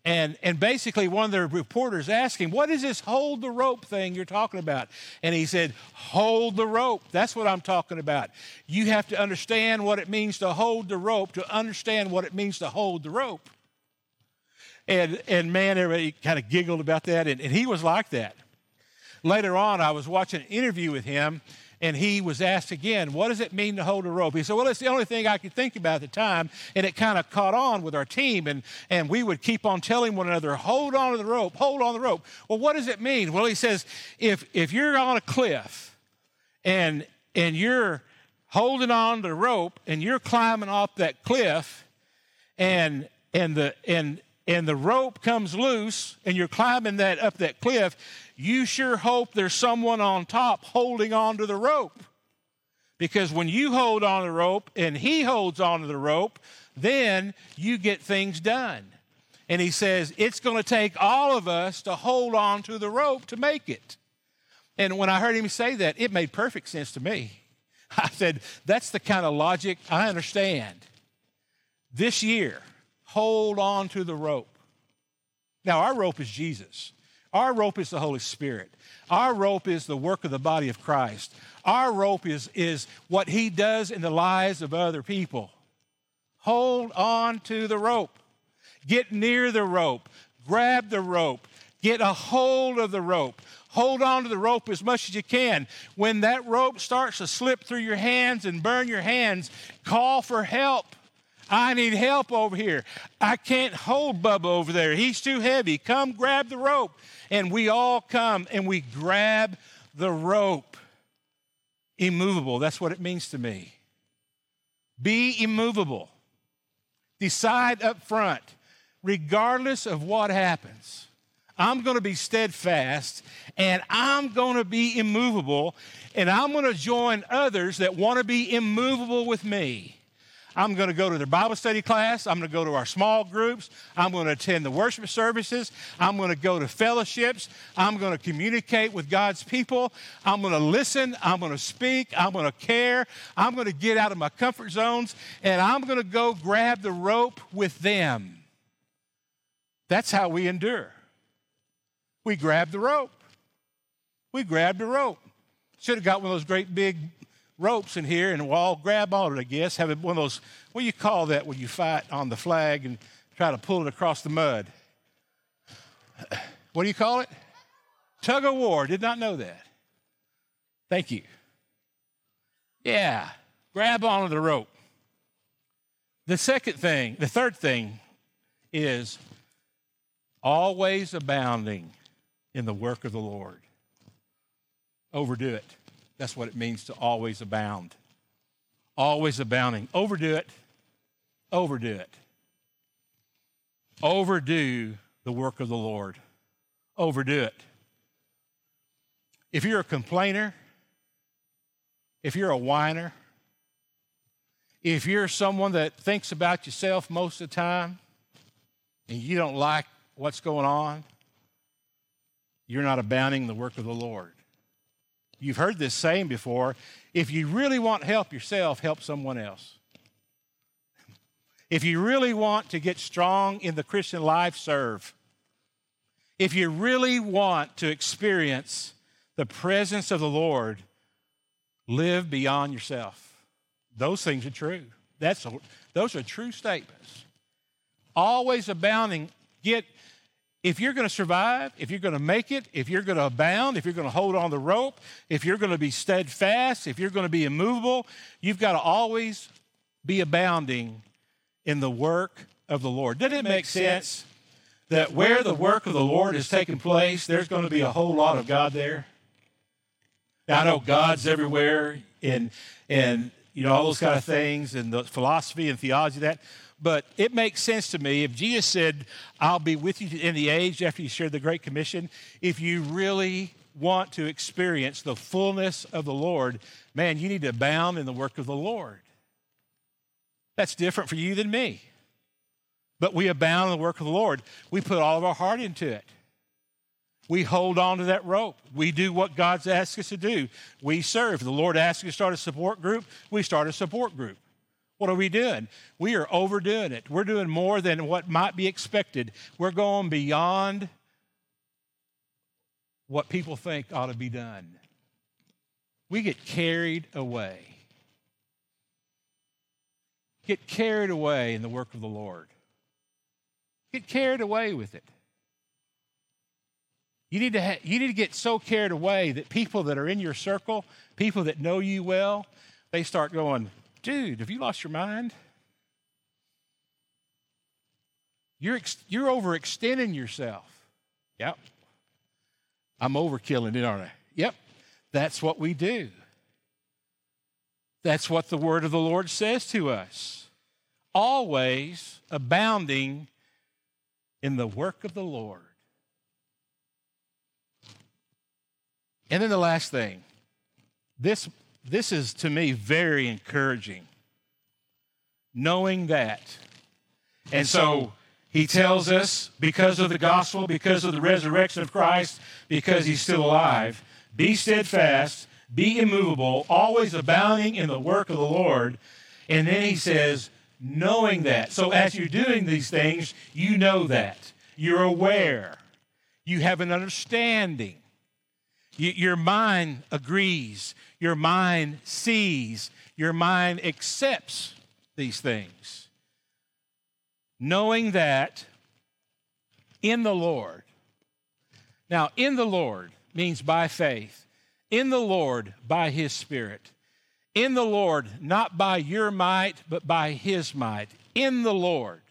and, 0.06 0.38
and 0.41 0.60
basically, 0.60 1.10
one 1.10 1.25
of 1.25 1.32
the 1.32 1.46
reporters 1.48 2.08
asked 2.08 2.38
him, 2.38 2.51
What 2.51 2.70
is 2.70 2.82
this 2.82 3.01
hold 3.01 3.41
the 3.41 3.51
rope 3.51 3.86
thing 3.86 4.15
you're 4.15 4.24
talking 4.24 4.60
about? 4.60 4.88
And 5.22 5.36
he 5.36 5.46
said, 5.46 5.74
Hold 5.94 6.56
the 6.56 6.65
rope. 6.65 7.03
That's 7.12 7.36
what 7.36 7.48
I'm 7.48 7.60
talking 7.60 8.00
about. 8.00 8.29
You 8.65 8.86
have 8.86 9.08
to 9.10 9.20
understand 9.20 9.84
what 9.84 10.00
it 10.00 10.08
means 10.08 10.39
to 10.39 10.53
hold 10.53 10.88
the 10.88 10.98
rope 10.98 11.34
to 11.34 11.53
understand 11.53 12.12
what 12.12 12.24
it 12.24 12.34
means 12.34 12.60
to 12.60 12.70
hold 12.70 13.03
the 13.03 13.10
rope. 13.10 13.50
And, 14.88 15.22
and 15.27 15.51
man, 15.51 15.77
everybody 15.77 16.13
kind 16.13 16.39
of 16.39 16.50
giggled 16.50 16.79
about 16.79 17.03
that, 17.03 17.27
and, 17.27 17.39
and 17.41 17.51
he 17.51 17.68
was 17.68 17.84
like 17.84 18.10
that. 18.10 18.36
Later 19.22 19.58
on, 19.58 19.82
I 19.82 19.91
was 19.91 20.08
watching 20.08 20.41
an 20.41 20.48
interview 20.48 20.91
with 20.91 21.03
him, 21.03 21.41
and 21.81 21.95
he 21.95 22.19
was 22.19 22.41
asked 22.41 22.71
again, 22.71 23.13
What 23.13 23.29
does 23.29 23.39
it 23.39 23.53
mean 23.53 23.77
to 23.77 23.83
hold 23.83 24.05
a 24.05 24.09
rope? 24.09 24.36
He 24.36 24.43
said, 24.43 24.55
Well, 24.55 24.67
it's 24.67 24.79
the 24.79 24.88
only 24.88 25.05
thing 25.05 25.27
I 25.27 25.38
could 25.38 25.53
think 25.53 25.75
about 25.75 25.95
at 25.95 26.01
the 26.01 26.07
time. 26.07 26.50
And 26.75 26.86
it 26.86 26.95
kind 26.95 27.17
of 27.17 27.29
caught 27.29 27.53
on 27.53 27.81
with 27.81 27.95
our 27.95 28.05
team. 28.05 28.48
And, 28.48 28.63
and 28.89 29.09
we 29.09 29.24
would 29.24 29.41
keep 29.41 29.65
on 29.65 29.79
telling 29.81 30.15
one 30.15 30.27
another, 30.27 30.55
Hold 30.55 30.95
on 30.95 31.13
to 31.13 31.17
the 31.17 31.25
rope, 31.25 31.55
hold 31.55 31.81
on 31.81 31.93
to 31.93 32.00
the 32.00 32.05
rope. 32.05 32.25
Well, 32.48 32.59
what 32.59 32.75
does 32.75 32.88
it 32.88 33.00
mean? 33.00 33.31
Well, 33.31 33.45
he 33.45 33.55
says, 33.55 33.86
If, 34.19 34.45
if 34.53 34.74
you're 34.74 34.98
on 34.98 35.17
a 35.17 35.21
cliff 35.21 35.95
and, 36.65 37.07
and 37.33 37.55
you're 37.55 38.03
holding 38.48 38.91
on 38.91 39.21
to 39.21 39.29
the 39.29 39.33
rope 39.33 39.79
and 39.88 40.01
you're 40.01 40.19
climbing 40.19 40.69
off 40.69 40.95
that 40.95 41.24
cliff 41.24 41.86
and, 42.57 43.07
and, 43.33 43.55
the, 43.55 43.74
and, 43.88 44.21
and 44.48 44.67
the 44.67 44.75
rope 44.75 45.21
comes 45.21 45.55
loose 45.55 46.17
and 46.25 46.36
you're 46.36 46.48
climbing 46.48 46.98
that 46.98 47.19
up 47.19 47.38
that 47.38 47.62
cliff, 47.62 47.95
you 48.39 48.65
sure 48.65 48.96
hope 48.96 49.34
there's 49.34 49.53
someone 49.53 50.00
on 50.00 50.25
top 50.25 50.63
holding 50.63 51.12
on 51.12 51.36
to 51.38 51.46
the 51.46 51.58
rope. 51.58 52.01
Because 52.98 53.34
when 53.34 53.50
you 53.50 53.74
hold 53.74 54.01
on 54.01 54.22
to 54.22 54.27
the 54.27 54.31
rope 54.31 54.72
and 54.77 54.98
he 54.98 55.24
holds 55.24 55.60
on 55.60 55.81
to 55.81 55.88
the 55.88 55.98
rope, 55.98 56.39
then 56.77 57.34
you 57.58 57.77
get 57.77 58.01
things 58.01 58.39
done. 58.39 58.86
And 59.50 59.62
he 59.62 59.72
says, 59.72 60.13
it's 60.15 60.39
going 60.39 60.55
to 60.55 60.63
take 60.63 60.93
all 61.01 61.38
of 61.38 61.50
us 61.50 61.81
to 61.81 61.96
hold 61.96 62.34
on 62.34 62.63
to 62.63 62.77
the 62.77 62.89
rope 62.89 63.25
to 63.25 63.36
make 63.36 63.67
it. 63.67 63.98
And 64.77 64.98
when 64.98 65.10
I 65.10 65.19
heard 65.19 65.36
him 65.36 65.50
say 65.50 65.75
that, 65.75 66.00
it 66.00 66.13
made 66.13 66.31
perfect 66.31 66.69
sense 66.69 66.93
to 66.93 67.01
me. 67.01 67.41
I 67.98 68.08
said, 68.08 68.39
that's 68.65 68.89
the 68.89 69.01
kind 69.01 69.25
of 69.25 69.34
logic 69.34 69.79
I 69.89 70.08
understand. 70.08 70.77
This 71.93 72.24
year, 72.24 72.62
hold 73.03 73.60
on 73.60 73.89
to 73.89 74.05
the 74.05 74.15
rope. 74.15 74.58
Now, 75.65 75.79
our 75.79 75.93
rope 75.93 76.22
is 76.22 76.29
Jesus. 76.29 76.93
Our 77.33 77.53
rope 77.53 77.77
is 77.77 77.89
the 77.89 78.00
Holy 78.00 78.19
Spirit. 78.19 78.71
Our 79.09 79.33
rope 79.33 79.67
is 79.67 79.86
the 79.86 79.98
work 79.98 80.24
of 80.24 80.31
the 80.31 80.39
body 80.39 80.69
of 80.69 80.81
Christ. 80.81 81.33
Our 81.63 81.91
rope 81.91 82.25
is, 82.25 82.50
is 82.55 82.88
what 83.07 83.29
He 83.29 83.50
does 83.50 83.91
in 83.91 84.01
the 84.01 84.09
lives 84.09 84.62
of 84.62 84.74
other 84.74 85.03
people. 85.03 85.51
Hold 86.39 86.91
on 86.93 87.39
to 87.41 87.67
the 87.67 87.77
rope. 87.77 88.17
Get 88.88 89.12
near 89.12 89.51
the 89.51 89.63
rope. 89.63 90.09
Grab 90.48 90.89
the 90.89 91.01
rope. 91.01 91.48
Get 91.81 92.01
a 92.01 92.13
hold 92.13 92.79
of 92.79 92.91
the 92.91 93.01
rope. 93.01 93.41
Hold 93.69 94.01
on 94.01 94.24
to 94.24 94.29
the 94.29 94.38
rope 94.38 94.67
as 94.67 94.83
much 94.83 95.09
as 95.09 95.15
you 95.15 95.21
can. 95.21 95.67
When 95.95 96.21
that 96.21 96.45
rope 96.48 96.79
starts 96.79 97.19
to 97.19 97.27
slip 97.27 97.63
through 97.63 97.79
your 97.79 97.95
hands 97.95 98.45
and 98.45 98.63
burn 98.63 98.88
your 98.88 99.01
hands, 99.01 99.51
call 99.86 100.21
for 100.21 100.43
help. 100.43 100.88
I 101.50 101.74
need 101.74 101.94
help 101.94 102.32
over 102.32 102.56
here. 102.56 102.84
I 103.20 103.36
can't 103.36 103.74
hold 103.74 104.22
Bubba 104.22 104.46
over 104.46 104.72
there. 104.72 104.94
He's 104.96 105.20
too 105.20 105.39
heavy. 105.39 105.77
Come 105.77 106.12
grab 106.13 106.50
the 106.50 106.58
rope. 106.58 106.98
And 107.32 107.51
we 107.51 107.70
all 107.70 108.01
come 108.01 108.48
and 108.51 108.68
we 108.68 108.82
grab 108.82 109.58
the 109.96 110.12
rope. 110.12 110.77
Immovable. 111.98 112.60
That's 112.60 112.79
what 112.79 112.91
it 112.91 113.01
means 113.01 113.29
to 113.29 113.38
me. 113.38 113.74
Be 115.01 115.41
immovable. 115.41 116.10
Decide 117.20 117.84
up 117.84 118.01
front, 118.03 118.44
regardless 119.03 119.86
of 119.86 120.03
what 120.03 120.29
happens. 120.29 121.08
I'm 121.58 121.82
going 121.82 121.98
to 121.98 122.01
be 122.01 122.15
steadfast 122.15 123.22
and 123.58 123.82
I'm 123.89 124.29
going 124.29 124.56
to 124.56 124.63
be 124.63 124.98
immovable 124.98 125.75
and 126.15 126.29
I'm 126.29 126.53
going 126.53 126.63
to 126.63 126.74
join 126.74 127.25
others 127.29 127.77
that 127.79 127.98
want 127.98 128.18
to 128.18 128.24
be 128.24 128.56
immovable 128.56 129.25
with 129.25 129.44
me. 129.44 129.99
I'm 130.60 130.75
going 130.75 130.89
to 130.89 130.94
go 130.94 131.10
to 131.10 131.18
their 131.18 131.25
Bible 131.25 131.56
study 131.56 131.82
class. 131.82 132.28
I'm 132.28 132.38
going 132.38 132.50
to 132.50 132.54
go 132.54 132.66
to 132.66 132.74
our 132.74 132.86
small 132.86 133.24
groups. 133.24 133.70
I'm 133.96 134.12
going 134.12 134.25
to 134.25 134.34
attend 134.34 134.66
the 134.66 134.72
worship 134.72 135.08
services. 135.08 135.72
I'm 136.01 136.18
going 136.18 136.32
to 136.32 136.36
go 136.36 136.60
to 136.60 136.68
fellowships. 136.68 137.48
I'm 137.78 137.96
going 137.96 138.12
to 138.12 138.18
communicate 138.18 138.92
with 138.92 139.10
God's 139.10 139.42
people. 139.42 139.94
I'm 140.25 140.42
going 140.42 140.51
to 140.51 140.60
listen. 140.60 141.16
I'm 141.24 141.39
going 141.39 141.54
to 141.54 141.58
speak. 141.58 142.10
I'm 142.18 142.34
going 142.34 142.44
to 142.44 142.51
care. 142.51 143.08
I'm 143.38 143.56
going 143.56 143.68
to 143.68 143.74
get 143.74 143.96
out 143.96 144.12
of 144.12 144.18
my 144.18 144.28
comfort 144.28 144.72
zones 144.72 145.16
and 145.44 145.62
I'm 145.62 145.80
going 145.84 145.98
to 145.98 146.04
go 146.04 146.34
grab 146.34 146.82
the 146.82 146.92
rope 146.92 147.39
with 147.54 147.80
them. 147.80 148.39
That's 149.88 150.12
how 150.12 150.28
we 150.28 150.46
endure. 150.46 150.92
We 152.25 152.36
grab 152.36 152.72
the 152.72 152.80
rope. 152.80 153.12
We 154.34 154.44
grabbed 154.44 154.80
the 154.80 154.88
rope. 154.88 155.20
Should 155.80 155.96
have 155.96 156.04
got 156.04 156.22
one 156.22 156.32
of 156.32 156.36
those 156.36 156.44
great 156.44 156.75
big 156.75 156.98
ropes 157.60 157.98
in 157.98 158.06
here 158.06 158.32
and 158.32 158.48
we'll 158.48 158.58
all 158.58 158.75
grab 158.82 159.13
on 159.13 159.38
it, 159.38 159.42
I 159.42 159.44
guess. 159.44 159.78
Have 159.78 159.89
one 160.01 160.18
of 160.18 160.24
those, 160.24 160.42
what 160.72 160.82
do 160.82 160.86
you 160.86 160.94
call 160.94 161.28
that 161.28 161.46
when 161.46 161.60
you 161.60 161.68
fight 161.68 162.04
on 162.12 162.30
the 162.30 162.38
flag 162.38 162.86
and 162.86 162.98
try 163.36 163.51
to 163.51 163.58
pull 163.58 163.82
it 163.82 163.88
across 163.88 164.22
the 164.24 164.30
mud? 164.30 164.66
What 166.74 166.84
do 166.84 166.88
you 166.88 166.96
call 166.96 167.20
it? 167.20 167.30
Tug 168.22 168.46
of 168.46 168.56
war. 168.56 168.88
Did 168.88 169.01
not 169.01 169.20
know 169.20 169.36
that. 169.36 169.66
Thank 170.89 171.12
you. 171.12 171.22
Yeah, 172.84 173.30
grab 173.74 174.04
onto 174.04 174.34
the 174.34 174.42
rope. 174.42 174.70
The 176.28 176.38
second 176.38 176.75
thing, 176.75 177.18
the 177.20 177.28
third 177.28 177.56
thing 177.56 178.00
is 178.72 179.20
always 180.42 181.13
abounding 181.13 181.92
in 182.54 182.66
the 182.66 182.74
work 182.74 183.04
of 183.04 183.12
the 183.12 183.20
Lord. 183.20 183.62
Overdo 185.13 185.56
it. 185.56 185.66
That's 186.19 186.35
what 186.35 186.49
it 186.49 186.55
means 186.55 186.83
to 186.83 186.93
always 186.93 187.41
abound. 187.41 187.95
Always 188.95 189.39
abounding. 189.39 189.88
Overdo 189.93 190.35
it. 190.35 190.49
Overdo 191.51 191.95
it. 191.95 192.13
Overdo 194.03 194.95
the 195.23 195.31
work 195.31 195.61
of 195.61 195.69
the 195.69 195.77
Lord. 195.77 196.17
Overdo 196.97 197.43
it. 197.43 197.55
If 199.53 199.63
you're 199.63 199.79
a 199.79 199.85
complainer, 199.85 200.53
if 202.21 202.35
you're 202.35 202.51
a 202.51 202.57
whiner, 202.57 203.13
if 204.83 205.07
you're 205.07 205.29
someone 205.29 205.71
that 205.71 205.93
thinks 205.97 206.33
about 206.33 206.65
yourself 206.65 207.09
most 207.09 207.39
of 207.39 207.49
the 207.49 207.55
time 207.55 207.97
and 209.07 209.17
you 209.17 209.38
don't 209.38 209.55
like 209.55 209.85
what's 210.15 210.41
going 210.41 210.65
on, 210.65 211.05
you're 212.67 212.83
not 212.83 212.99
abounding 212.99 213.47
the 213.47 213.53
work 213.53 213.77
of 213.77 213.85
the 213.85 213.93
Lord. 213.93 214.33
You've 215.39 215.58
heard 215.58 215.77
this 215.77 215.93
saying 215.93 216.27
before 216.27 216.75
if 217.13 217.31
you 217.31 217.48
really 217.48 217.79
want 217.79 218.03
help 218.03 218.31
yourself, 218.31 218.79
help 218.79 219.01
someone 219.01 219.38
else. 219.38 219.75
If 221.69 221.84
you 221.84 222.01
really 222.01 222.34
want 222.34 222.69
to 222.69 222.79
get 222.79 222.98
strong 222.98 223.60
in 223.62 223.75
the 223.75 223.84
Christian 223.84 224.24
life, 224.24 224.58
serve. 224.58 225.13
If 226.39 226.53
you 226.53 226.69
really 226.69 227.19
want 227.19 227.77
to 227.77 227.89
experience 227.89 228.93
the 229.36 229.46
presence 229.46 230.12
of 230.12 230.19
the 230.19 230.29
Lord, 230.29 230.80
live 231.88 232.30
beyond 232.30 232.73
yourself. 232.73 233.45
Those 233.95 234.23
things 234.23 234.45
are 234.45 234.52
true. 234.52 234.84
That's 235.19 235.45
a, 235.45 235.52
those 235.93 236.15
are 236.15 236.23
true 236.23 236.52
statements. 236.52 237.25
Always 238.15 238.69
abounding. 238.69 239.30
Get 239.63 239.86
if 240.62 240.80
you're 240.80 240.93
going 240.93 241.08
to 241.08 241.13
survive, 241.13 241.72
if 241.78 241.89
you're 241.89 242.00
going 242.00 242.13
to 242.13 242.19
make 242.19 242.52
it, 242.52 242.65
if 242.74 242.89
you're 242.89 243.02
going 243.02 243.17
to 243.17 243.26
abound, 243.26 243.78
if 243.78 243.86
you're 243.86 243.93
going 243.93 244.08
to 244.08 244.13
hold 244.13 244.36
on 244.36 244.52
the 244.52 244.60
rope, 244.60 245.00
if 245.30 245.45
you're 245.45 245.58
going 245.58 245.72
to 245.72 245.78
be 245.78 245.91
steadfast, 245.91 246.86
if 246.86 247.00
you're 247.00 247.10
going 247.10 247.26
to 247.26 247.30
be 247.30 247.45
immovable, 247.45 248.06
you've 248.41 248.60
got 248.60 248.74
to 248.74 248.80
always 248.80 249.48
be 250.06 250.19
abounding 250.19 251.02
in 251.65 251.80
the 251.80 251.89
work 251.89 252.48
of 252.67 252.82
the 252.82 252.89
Lord. 252.89 253.19
Doesn't 253.19 253.38
it 253.38 253.43
make 253.43 253.65
sense 253.65 254.26
that 254.89 255.13
where 255.13 255.43
the 255.43 255.54
work 255.54 255.86
of 255.86 255.93
the 255.93 256.04
Lord 256.04 256.36
is 256.36 256.50
taking 256.50 256.78
place, 256.78 257.26
there's 257.26 257.48
going 257.48 257.63
to 257.63 257.69
be 257.69 257.82
a 257.82 257.91
whole 257.91 258.13
lot 258.13 258.38
of 258.38 258.45
God 258.45 258.74
there? 258.74 259.06
Now, 260.48 260.62
I 260.62 260.63
know 260.65 260.80
God's 260.80 261.28
everywhere 261.28 262.00
and 262.22 262.50
and 262.89 263.32
you 263.60 263.65
know 263.65 263.74
all 263.74 263.86
those 263.86 264.00
kind 264.00 264.17
of 264.17 264.24
things 264.24 264.76
and 264.76 264.91
the 264.91 265.04
philosophy 265.04 265.69
and 265.69 265.80
theology 265.80 266.19
that 266.19 266.39
but 266.82 267.06
it 267.17 267.34
makes 267.34 267.62
sense 267.62 267.89
to 267.91 268.00
me 268.00 268.24
if 268.24 268.34
Jesus 268.34 268.65
said, 268.65 269.06
I'll 269.39 269.60
be 269.60 269.76
with 269.76 270.02
you 270.02 270.19
in 270.19 270.34
the 270.34 270.50
age 270.50 270.82
after 270.82 271.02
you 271.02 271.10
shared 271.10 271.32
the 271.32 271.39
Great 271.39 271.62
Commission, 271.62 272.10
if 272.41 272.60
you 272.60 272.82
really 272.82 273.54
want 273.78 274.13
to 274.13 274.26
experience 274.26 275.02
the 275.02 275.15
fullness 275.15 275.86
of 275.86 276.06
the 276.06 276.13
Lord, 276.13 276.60
man, 276.95 277.17
you 277.17 277.28
need 277.28 277.41
to 277.41 277.50
abound 277.50 277.98
in 277.98 278.06
the 278.06 278.13
work 278.13 278.38
of 278.38 278.45
the 278.45 278.56
Lord. 278.56 279.00
That's 280.56 280.76
different 280.76 281.10
for 281.10 281.15
you 281.15 281.36
than 281.36 281.52
me. 281.52 281.82
But 283.00 283.13
we 283.13 283.28
abound 283.28 283.72
in 283.72 283.78
the 283.78 283.82
work 283.82 284.00
of 284.00 284.06
the 284.06 284.12
Lord. 284.12 284.41
We 284.72 284.82
put 284.82 285.00
all 285.00 285.17
of 285.17 285.24
our 285.24 285.36
heart 285.36 285.62
into 285.62 285.88
it. 285.88 286.04
We 287.30 287.44
hold 287.44 287.78
on 287.78 288.00
to 288.00 288.06
that 288.06 288.26
rope. 288.26 288.58
We 288.76 288.92
do 288.92 289.13
what 289.13 289.36
God's 289.36 289.68
asked 289.68 290.00
us 290.00 290.10
to 290.10 290.18
do. 290.18 290.50
We 290.82 291.02
serve. 291.02 291.44
The 291.44 291.52
Lord 291.52 291.78
asked 291.78 292.00
us 292.00 292.10
to 292.10 292.12
start 292.12 292.34
a 292.34 292.38
support 292.38 292.82
group. 292.82 293.06
We 293.30 293.44
start 293.44 293.68
a 293.68 293.72
support 293.72 294.18
group. 294.18 294.38
What 294.98 295.12
are 295.12 295.15
we 295.15 295.30
doing? 295.30 295.68
We 296.00 296.15
are 296.15 296.28
overdoing 296.32 296.92
it. 296.92 297.08
We're 297.10 297.24
doing 297.24 297.48
more 297.48 297.82
than 297.82 298.08
what 298.08 298.28
might 298.28 298.56
be 298.56 298.65
expected. 298.65 299.32
We're 299.60 299.72
going 299.72 300.10
beyond 300.10 300.89
what 303.08 303.30
people 303.30 303.56
think 303.56 303.86
ought 303.94 304.08
to 304.08 304.18
be 304.18 304.30
done. 304.30 304.76
We 306.10 306.24
get 306.24 306.44
carried 306.44 307.06
away. 307.13 307.60
Get 310.48 310.65
carried 310.65 311.12
away 311.12 311.54
in 311.54 311.62
the 311.62 311.70
work 311.70 311.94
of 311.94 312.02
the 312.02 312.08
Lord. 312.08 312.48
Get 313.94 314.08
carried 314.08 314.42
away 314.42 314.74
with 314.74 314.96
it. 314.96 315.04
You 317.30 317.39
need, 317.39 317.54
to 317.54 317.62
ha- 317.62 317.80
you 317.84 318.00
need 318.00 318.08
to 318.08 318.13
get 318.13 318.34
so 318.34 318.58
carried 318.58 318.92
away 318.92 319.32
that 319.34 319.50
people 319.50 319.84
that 319.84 319.98
are 319.98 320.08
in 320.08 320.20
your 320.20 320.34
circle, 320.34 320.84
people 321.15 321.44
that 321.44 321.60
know 321.60 321.80
you 321.80 322.04
well, 322.04 322.48
they 322.92 323.04
start 323.04 323.32
going, 323.32 323.70
dude, 324.02 324.39
have 324.39 324.50
you 324.50 324.60
lost 324.60 324.84
your 324.84 324.92
mind? 324.92 325.34
You're, 328.60 328.76
ex- 328.76 329.04
you're 329.08 329.28
overextending 329.28 330.15
yourself. 330.15 330.65
Yep. 331.39 331.58
I'm 333.00 333.13
overkilling 333.13 333.76
it, 333.76 333.86
aren't 333.86 334.04
I? 334.04 334.12
Yep. 334.36 334.56
That's 335.12 335.42
what 335.42 335.60
we 335.60 335.74
do. 335.74 336.10
That's 338.04 338.30
what 338.30 338.50
the 338.50 338.58
word 338.58 338.84
of 338.84 338.92
the 338.92 339.00
Lord 339.00 339.30
says 339.30 339.68
to 339.68 339.89
us. 339.89 340.48
Always 341.13 342.20
abounding 342.32 343.28
in 344.42 344.56
the 344.56 344.68
work 344.68 345.04
of 345.04 345.13
the 345.13 345.24
Lord. 345.24 345.62
And 349.30 349.44
then 349.44 349.50
the 349.50 349.58
last 349.58 349.92
thing 349.92 350.24
this 351.20 351.50
this 351.89 352.12
is 352.12 352.34
to 352.36 352.50
me 352.50 352.72
very 352.72 353.28
encouraging, 353.28 354.08
knowing 355.54 356.08
that. 356.08 356.58
And 357.52 357.68
so 357.68 358.13
he 358.50 358.68
tells 358.68 359.12
us 359.12 359.52
because 359.60 360.00
of 360.00 360.10
the 360.10 360.18
gospel, 360.18 360.68
because 360.68 361.04
of 361.04 361.13
the 361.13 361.22
resurrection 361.22 361.82
of 361.82 361.92
Christ, 361.92 362.39
because 362.68 363.06
he's 363.06 363.22
still 363.22 363.46
alive, 363.46 364.04
be 364.36 364.56
steadfast, 364.56 365.48
be 365.74 366.00
immovable, 366.00 366.65
always 366.70 367.13
abounding 367.13 367.76
in 367.76 367.88
the 367.88 368.00
work 368.00 368.30
of 368.30 368.38
the 368.38 368.44
Lord. 368.44 368.98
And 369.48 369.68
then 369.68 369.84
he 369.84 369.96
says, 369.96 370.50
knowing 370.80 371.44
that. 371.44 371.72
So 371.72 371.92
as 371.92 372.15
you're 372.15 372.28
doing 372.28 372.65
these 372.65 372.89
things, 372.89 373.34
you 373.54 373.78
know 373.78 374.08
that. 374.08 374.52
You're 374.76 375.04
aware. 375.04 375.78
You 376.46 376.62
have 376.62 376.82
an 376.82 376.92
understanding. 376.92 377.98
You, 378.97 379.12
your 379.12 379.36
mind 379.36 380.04
agrees. 380.12 380.95
Your 381.19 381.36
mind 381.36 381.99
sees. 382.04 382.91
Your 383.15 383.34
mind 383.34 383.84
accepts 383.86 384.73
these 385.15 385.41
things. 385.41 386.08
Knowing 387.60 388.12
that 388.12 388.65
in 390.02 390.23
the 390.23 390.36
Lord. 390.36 390.84
Now, 392.10 392.30
in 392.36 392.56
the 392.56 392.65
Lord 392.65 393.12
means 393.34 393.62
by 393.62 393.88
faith. 393.88 394.45
In 394.89 395.10
the 395.10 395.19
Lord 395.19 395.73
by 395.88 396.10
his 396.10 396.34
Spirit. 396.34 396.91
In 397.54 397.73
the 397.73 397.84
Lord, 397.84 398.41
not 398.41 398.78
by 398.78 398.97
your 398.97 399.32
might, 399.32 399.84
but 399.89 400.08
by 400.08 400.32
his 400.32 400.73
might. 400.73 401.10
In 401.36 401.63
the 401.63 401.73
Lord, 401.73 402.21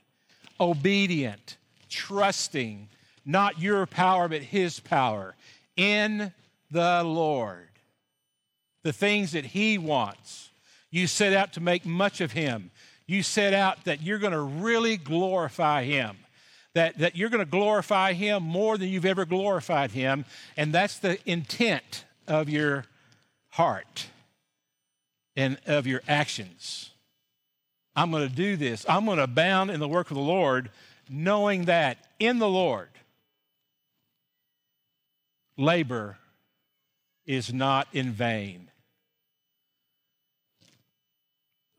obedient, 0.59 1.57
trusting, 1.89 2.89
not 3.25 3.61
your 3.61 3.85
power, 3.87 4.29
but 4.29 4.43
his 4.43 4.81
power. 4.81 5.35
In 5.77 6.33
the 6.71 7.03
Lord. 7.05 7.69
The 8.85 8.93
things 8.93 9.33
that 9.33 9.47
He 9.47 9.79
wants. 9.79 10.49
You 10.91 11.07
set 11.07 11.33
out 11.33 11.53
to 11.55 11.61
make 11.61 11.85
much 11.85 12.21
of 12.21 12.33
him. 12.33 12.71
You 13.07 13.23
set 13.23 13.55
out 13.55 13.85
that 13.85 14.03
you're 14.03 14.19
going 14.19 14.33
to 14.33 14.41
really 14.41 14.97
glorify 14.97 15.85
him, 15.85 16.17
that, 16.75 16.99
that 16.99 17.17
you're 17.17 17.31
going 17.31 17.45
to 17.45 17.51
glorify 17.51 18.13
him 18.13 18.43
more 18.43 18.79
than 18.79 18.89
you've 18.89 19.07
ever 19.07 19.25
glorified 19.25 19.91
him. 19.91 20.25
And 20.57 20.73
that's 20.73 20.99
the 20.99 21.19
intent 21.31 22.05
of 22.27 22.49
your 22.49 22.85
heart 23.51 24.07
and 25.37 25.59
of 25.67 25.87
your 25.87 26.03
actions. 26.09 26.91
I'm 27.97 28.11
going 28.11 28.29
to 28.29 28.35
do 28.35 28.57
this. 28.57 28.87
I'm 28.89 29.07
going 29.07 29.19
to 29.19 29.25
abound 29.25 29.71
in 29.71 29.81
the 29.81 29.89
work 29.89 30.11
of 30.11 30.17
the 30.17 30.23
Lord, 30.23 30.71
knowing 31.09 31.65
that 31.65 31.99
in 32.19 32.39
the 32.39 32.49
Lord, 32.49 32.91
labor 35.57 36.19
is 37.29 37.53
not 37.53 37.87
in 37.93 38.11
vain. 38.11 38.71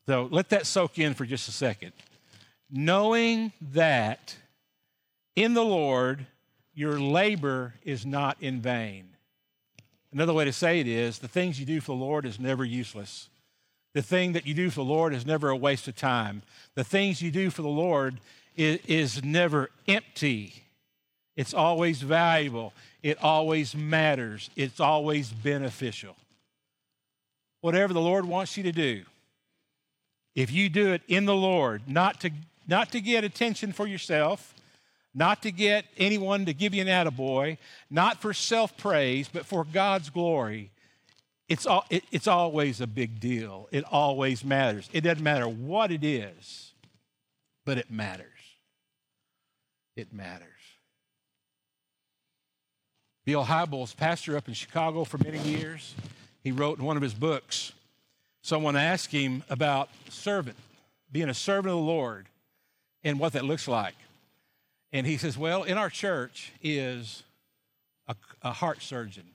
So 0.07 0.29
let 0.31 0.49
that 0.49 0.65
soak 0.65 0.97
in 0.97 1.13
for 1.13 1.25
just 1.25 1.49
a 1.49 1.51
second. 1.51 1.91
Knowing 2.71 3.51
that 3.73 4.37
in 5.35 5.55
the 5.55 5.63
Lord, 5.63 6.25
your 6.73 6.99
labor 6.99 7.73
is 7.83 8.05
not 8.05 8.37
in 8.39 8.61
vain. 8.61 9.09
Another 10.13 10.33
way 10.33 10.45
to 10.45 10.53
say 10.53 10.79
it 10.79 10.87
is 10.87 11.19
the 11.19 11.27
things 11.27 11.59
you 11.59 11.65
do 11.65 11.81
for 11.81 11.95
the 11.95 12.03
Lord 12.03 12.25
is 12.25 12.39
never 12.39 12.63
useless. 12.63 13.29
The 13.93 14.01
thing 14.01 14.33
that 14.33 14.45
you 14.45 14.53
do 14.53 14.69
for 14.69 14.77
the 14.77 14.91
Lord 14.91 15.13
is 15.13 15.25
never 15.25 15.49
a 15.49 15.55
waste 15.55 15.87
of 15.87 15.95
time. 15.95 16.43
The 16.75 16.83
things 16.83 17.21
you 17.21 17.31
do 17.31 17.49
for 17.49 17.63
the 17.63 17.67
Lord 17.67 18.19
is, 18.55 18.79
is 18.87 19.23
never 19.23 19.71
empty. 19.87 20.63
It's 21.39 21.53
always 21.53 22.01
valuable. 22.01 22.73
It 23.01 23.17
always 23.23 23.73
matters. 23.73 24.49
It's 24.57 24.81
always 24.81 25.29
beneficial. 25.29 26.17
Whatever 27.61 27.93
the 27.93 28.01
Lord 28.01 28.25
wants 28.25 28.57
you 28.57 28.63
to 28.63 28.73
do, 28.73 29.03
if 30.35 30.51
you 30.51 30.67
do 30.67 30.91
it 30.91 31.01
in 31.07 31.23
the 31.23 31.33
Lord, 31.33 31.83
not 31.87 32.19
to, 32.19 32.31
not 32.67 32.91
to 32.91 32.99
get 32.99 33.23
attention 33.23 33.71
for 33.71 33.87
yourself, 33.87 34.53
not 35.15 35.41
to 35.43 35.51
get 35.53 35.85
anyone 35.97 36.45
to 36.45 36.53
give 36.53 36.73
you 36.73 36.81
an 36.81 36.89
attaboy, 36.89 37.57
not 37.89 38.21
for 38.21 38.33
self 38.33 38.75
praise, 38.75 39.29
but 39.31 39.45
for 39.45 39.63
God's 39.63 40.09
glory, 40.09 40.71
it's, 41.47 41.65
all, 41.65 41.85
it, 41.89 42.03
it's 42.11 42.27
always 42.27 42.81
a 42.81 42.87
big 42.87 43.21
deal. 43.21 43.69
It 43.71 43.85
always 43.85 44.43
matters. 44.43 44.89
It 44.91 45.01
doesn't 45.05 45.23
matter 45.23 45.47
what 45.47 45.89
it 45.89 46.03
is, 46.03 46.73
but 47.65 47.77
it 47.77 47.89
matters. 47.89 48.27
It 49.95 50.11
matters. 50.11 50.58
Bill 53.25 53.45
Hybels, 53.45 53.95
pastor 53.95 54.37
up 54.37 54.47
in 54.47 54.53
Chicago 54.53 55.03
for 55.03 55.17
many 55.17 55.39
years, 55.39 55.93
he 56.43 56.51
wrote 56.51 56.79
in 56.79 56.85
one 56.85 56.95
of 56.95 57.03
his 57.03 57.13
books, 57.13 57.73
someone 58.41 58.75
asked 58.75 59.11
him 59.11 59.43
about 59.49 59.89
servant, 60.09 60.57
being 61.11 61.29
a 61.29 61.33
servant 61.33 61.67
of 61.73 61.79
the 61.79 61.85
Lord, 61.85 62.27
and 63.03 63.19
what 63.19 63.33
that 63.33 63.45
looks 63.45 63.67
like. 63.67 63.95
And 64.91 65.05
he 65.05 65.17
says, 65.17 65.37
Well, 65.37 65.63
in 65.63 65.77
our 65.77 65.89
church 65.89 66.51
is 66.61 67.23
a, 68.07 68.15
a 68.41 68.51
heart 68.51 68.81
surgeon. 68.81 69.25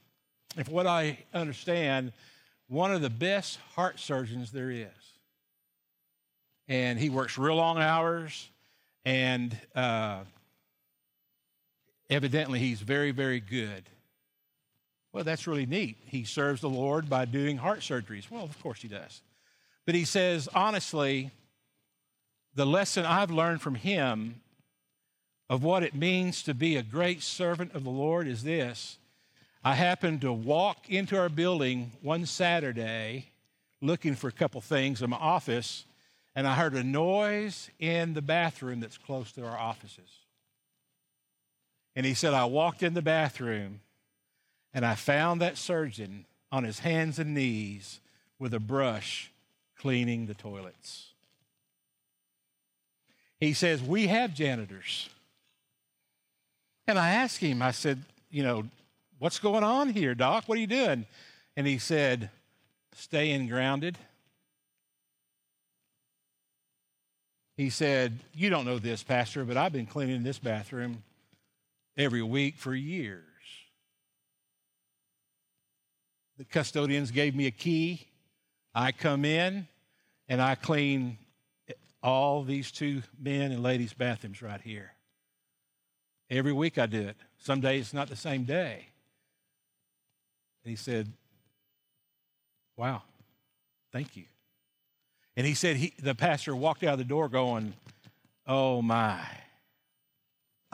And 0.57 0.67
what 0.69 0.87
I 0.87 1.19
understand, 1.33 2.13
one 2.69 2.93
of 2.93 3.03
the 3.03 3.11
best 3.11 3.59
heart 3.75 3.99
surgeons 3.99 4.51
there 4.51 4.71
is. 4.71 4.89
And 6.69 6.99
he 6.99 7.11
works 7.11 7.37
real 7.37 7.57
long 7.57 7.79
hours, 7.79 8.49
and 9.05 9.57
uh, 9.75 10.21
evidently 12.11 12.59
he's 12.59 12.81
very, 12.81 13.11
very 13.11 13.41
good. 13.41 13.85
Well, 15.13 15.25
that's 15.25 15.47
really 15.47 15.67
neat. 15.67 15.97
He 16.07 16.25
serves 16.25 16.61
the 16.61 16.69
Lord 16.69 17.09
by 17.09 17.25
doing 17.25 17.57
heart 17.57 17.81
surgeries. 17.81 18.31
Well, 18.31 18.43
of 18.43 18.61
course 18.63 18.83
he 18.83 18.89
does. 18.89 19.23
But 19.87 19.95
he 19.95 20.05
says, 20.05 20.49
honestly, 20.55 21.31
the 22.55 22.67
lesson 22.67 23.05
I've 23.05 23.31
learned 23.31 23.61
from 23.61 23.77
him 23.77 24.41
of 25.49 25.63
what 25.63 25.83
it 25.83 25.95
means 25.95 26.43
to 26.45 26.55
be 26.55 26.77
a 26.77 26.83
great 26.83 27.23
servant 27.23 27.75
of 27.75 27.85
the 27.85 27.91
Lord 27.91 28.27
is 28.27 28.43
this. 28.43 28.99
I 29.63 29.75
happened 29.75 30.23
to 30.23 30.33
walk 30.33 30.91
into 30.91 31.17
our 31.19 31.29
building 31.29 31.93
one 32.03 32.27
Saturday 32.27 33.27
looking 33.81 34.15
for 34.15 34.29
a 34.29 34.33
couple 34.33 34.61
things 34.61 35.03
in 35.03 35.11
my 35.11 35.17
office, 35.17 35.85
and 36.35 36.47
I 36.47 36.55
heard 36.55 36.75
a 36.75 36.83
noise 36.83 37.71
in 37.79 38.15
the 38.15 38.23
bathroom 38.23 38.81
that's 38.81 38.99
close 38.99 39.31
to 39.33 39.45
our 39.45 39.57
offices. 39.57 40.24
And 41.97 42.05
he 42.05 42.15
said, 42.15 42.35
I 42.35 42.45
walked 42.45 42.83
in 42.83 42.95
the 42.95 43.03
bathroom 43.03 43.81
and 44.73 44.85
I 44.85 44.95
found 44.95 45.41
that 45.41 45.57
surgeon 45.57 46.27
on 46.51 46.65
his 46.65 46.81
hands 46.81 47.19
and 47.19 47.35
knees 47.35 48.01
with 48.39 48.53
a 48.53 48.61
brush 48.61 49.31
cleaning 49.79 50.27
the 50.27 50.35
toilets. 50.35 51.13
He 53.39 53.53
says, 53.53 53.83
We 53.83 54.09
have 54.09 54.35
janitors. 54.35 55.09
And 56.87 56.99
I 56.99 57.11
asked 57.11 57.39
him, 57.39 57.63
I 57.63 57.71
said, 57.71 58.03
You 58.31 58.43
know, 58.43 58.65
what's 59.19 59.39
going 59.39 59.65
on 59.65 59.91
here, 59.91 60.15
Doc? 60.15 60.45
What 60.47 60.59
are 60.59 60.61
you 60.61 60.67
doing? 60.67 61.07
And 61.57 61.67
he 61.67 61.79
said, 61.79 62.31
Staying 62.95 63.49
grounded. 63.49 63.97
He 67.57 67.71
said, 67.71 68.19
You 68.35 68.51
don't 68.51 68.65
know 68.65 68.79
this, 68.79 69.03
Pastor, 69.03 69.45
but 69.45 69.57
I've 69.57 69.73
been 69.73 69.87
cleaning 69.87 70.25
this 70.25 70.39
bathroom 70.39 71.03
every 71.97 72.23
week 72.23 72.57
for 72.57 72.75
years. 72.75 73.23
The 76.39 76.45
custodians 76.45 77.11
gave 77.11 77.35
me 77.35 77.47
a 77.47 77.51
key. 77.51 78.09
I 78.75 78.93
come 78.93 79.25
in 79.25 79.69
and 80.29 80.43
I 80.43 80.57
clean 80.57 81.19
all 82.03 82.43
these 82.43 82.71
two 82.71 83.03
men 83.19 83.53
and 83.53 83.63
ladies' 83.63 83.93
bathrooms 83.93 84.43
right 84.43 84.61
here. 84.61 84.93
Every 86.29 86.53
week 86.53 86.79
I 86.79 86.87
do 86.87 87.01
it. 87.01 87.17
Some 87.39 87.61
days 87.61 87.83
it's 87.87 87.95
not 87.95 88.09
the 88.09 88.17
same 88.17 88.45
day. 88.45 88.87
And 90.65 90.71
he 90.71 90.77
said, 90.77 91.13
Wow, 92.77 93.03
thank 93.93 94.17
you. 94.17 94.25
And 95.37 95.47
he 95.47 95.55
said, 95.55 95.77
he, 95.77 95.95
the 96.03 96.15
pastor 96.15 96.57
walked 96.57 96.83
out 96.83 96.95
of 96.95 96.99
the 96.99 97.05
door 97.05 97.29
going, 97.29 97.75
Oh 98.47 98.83
my, 98.83 99.25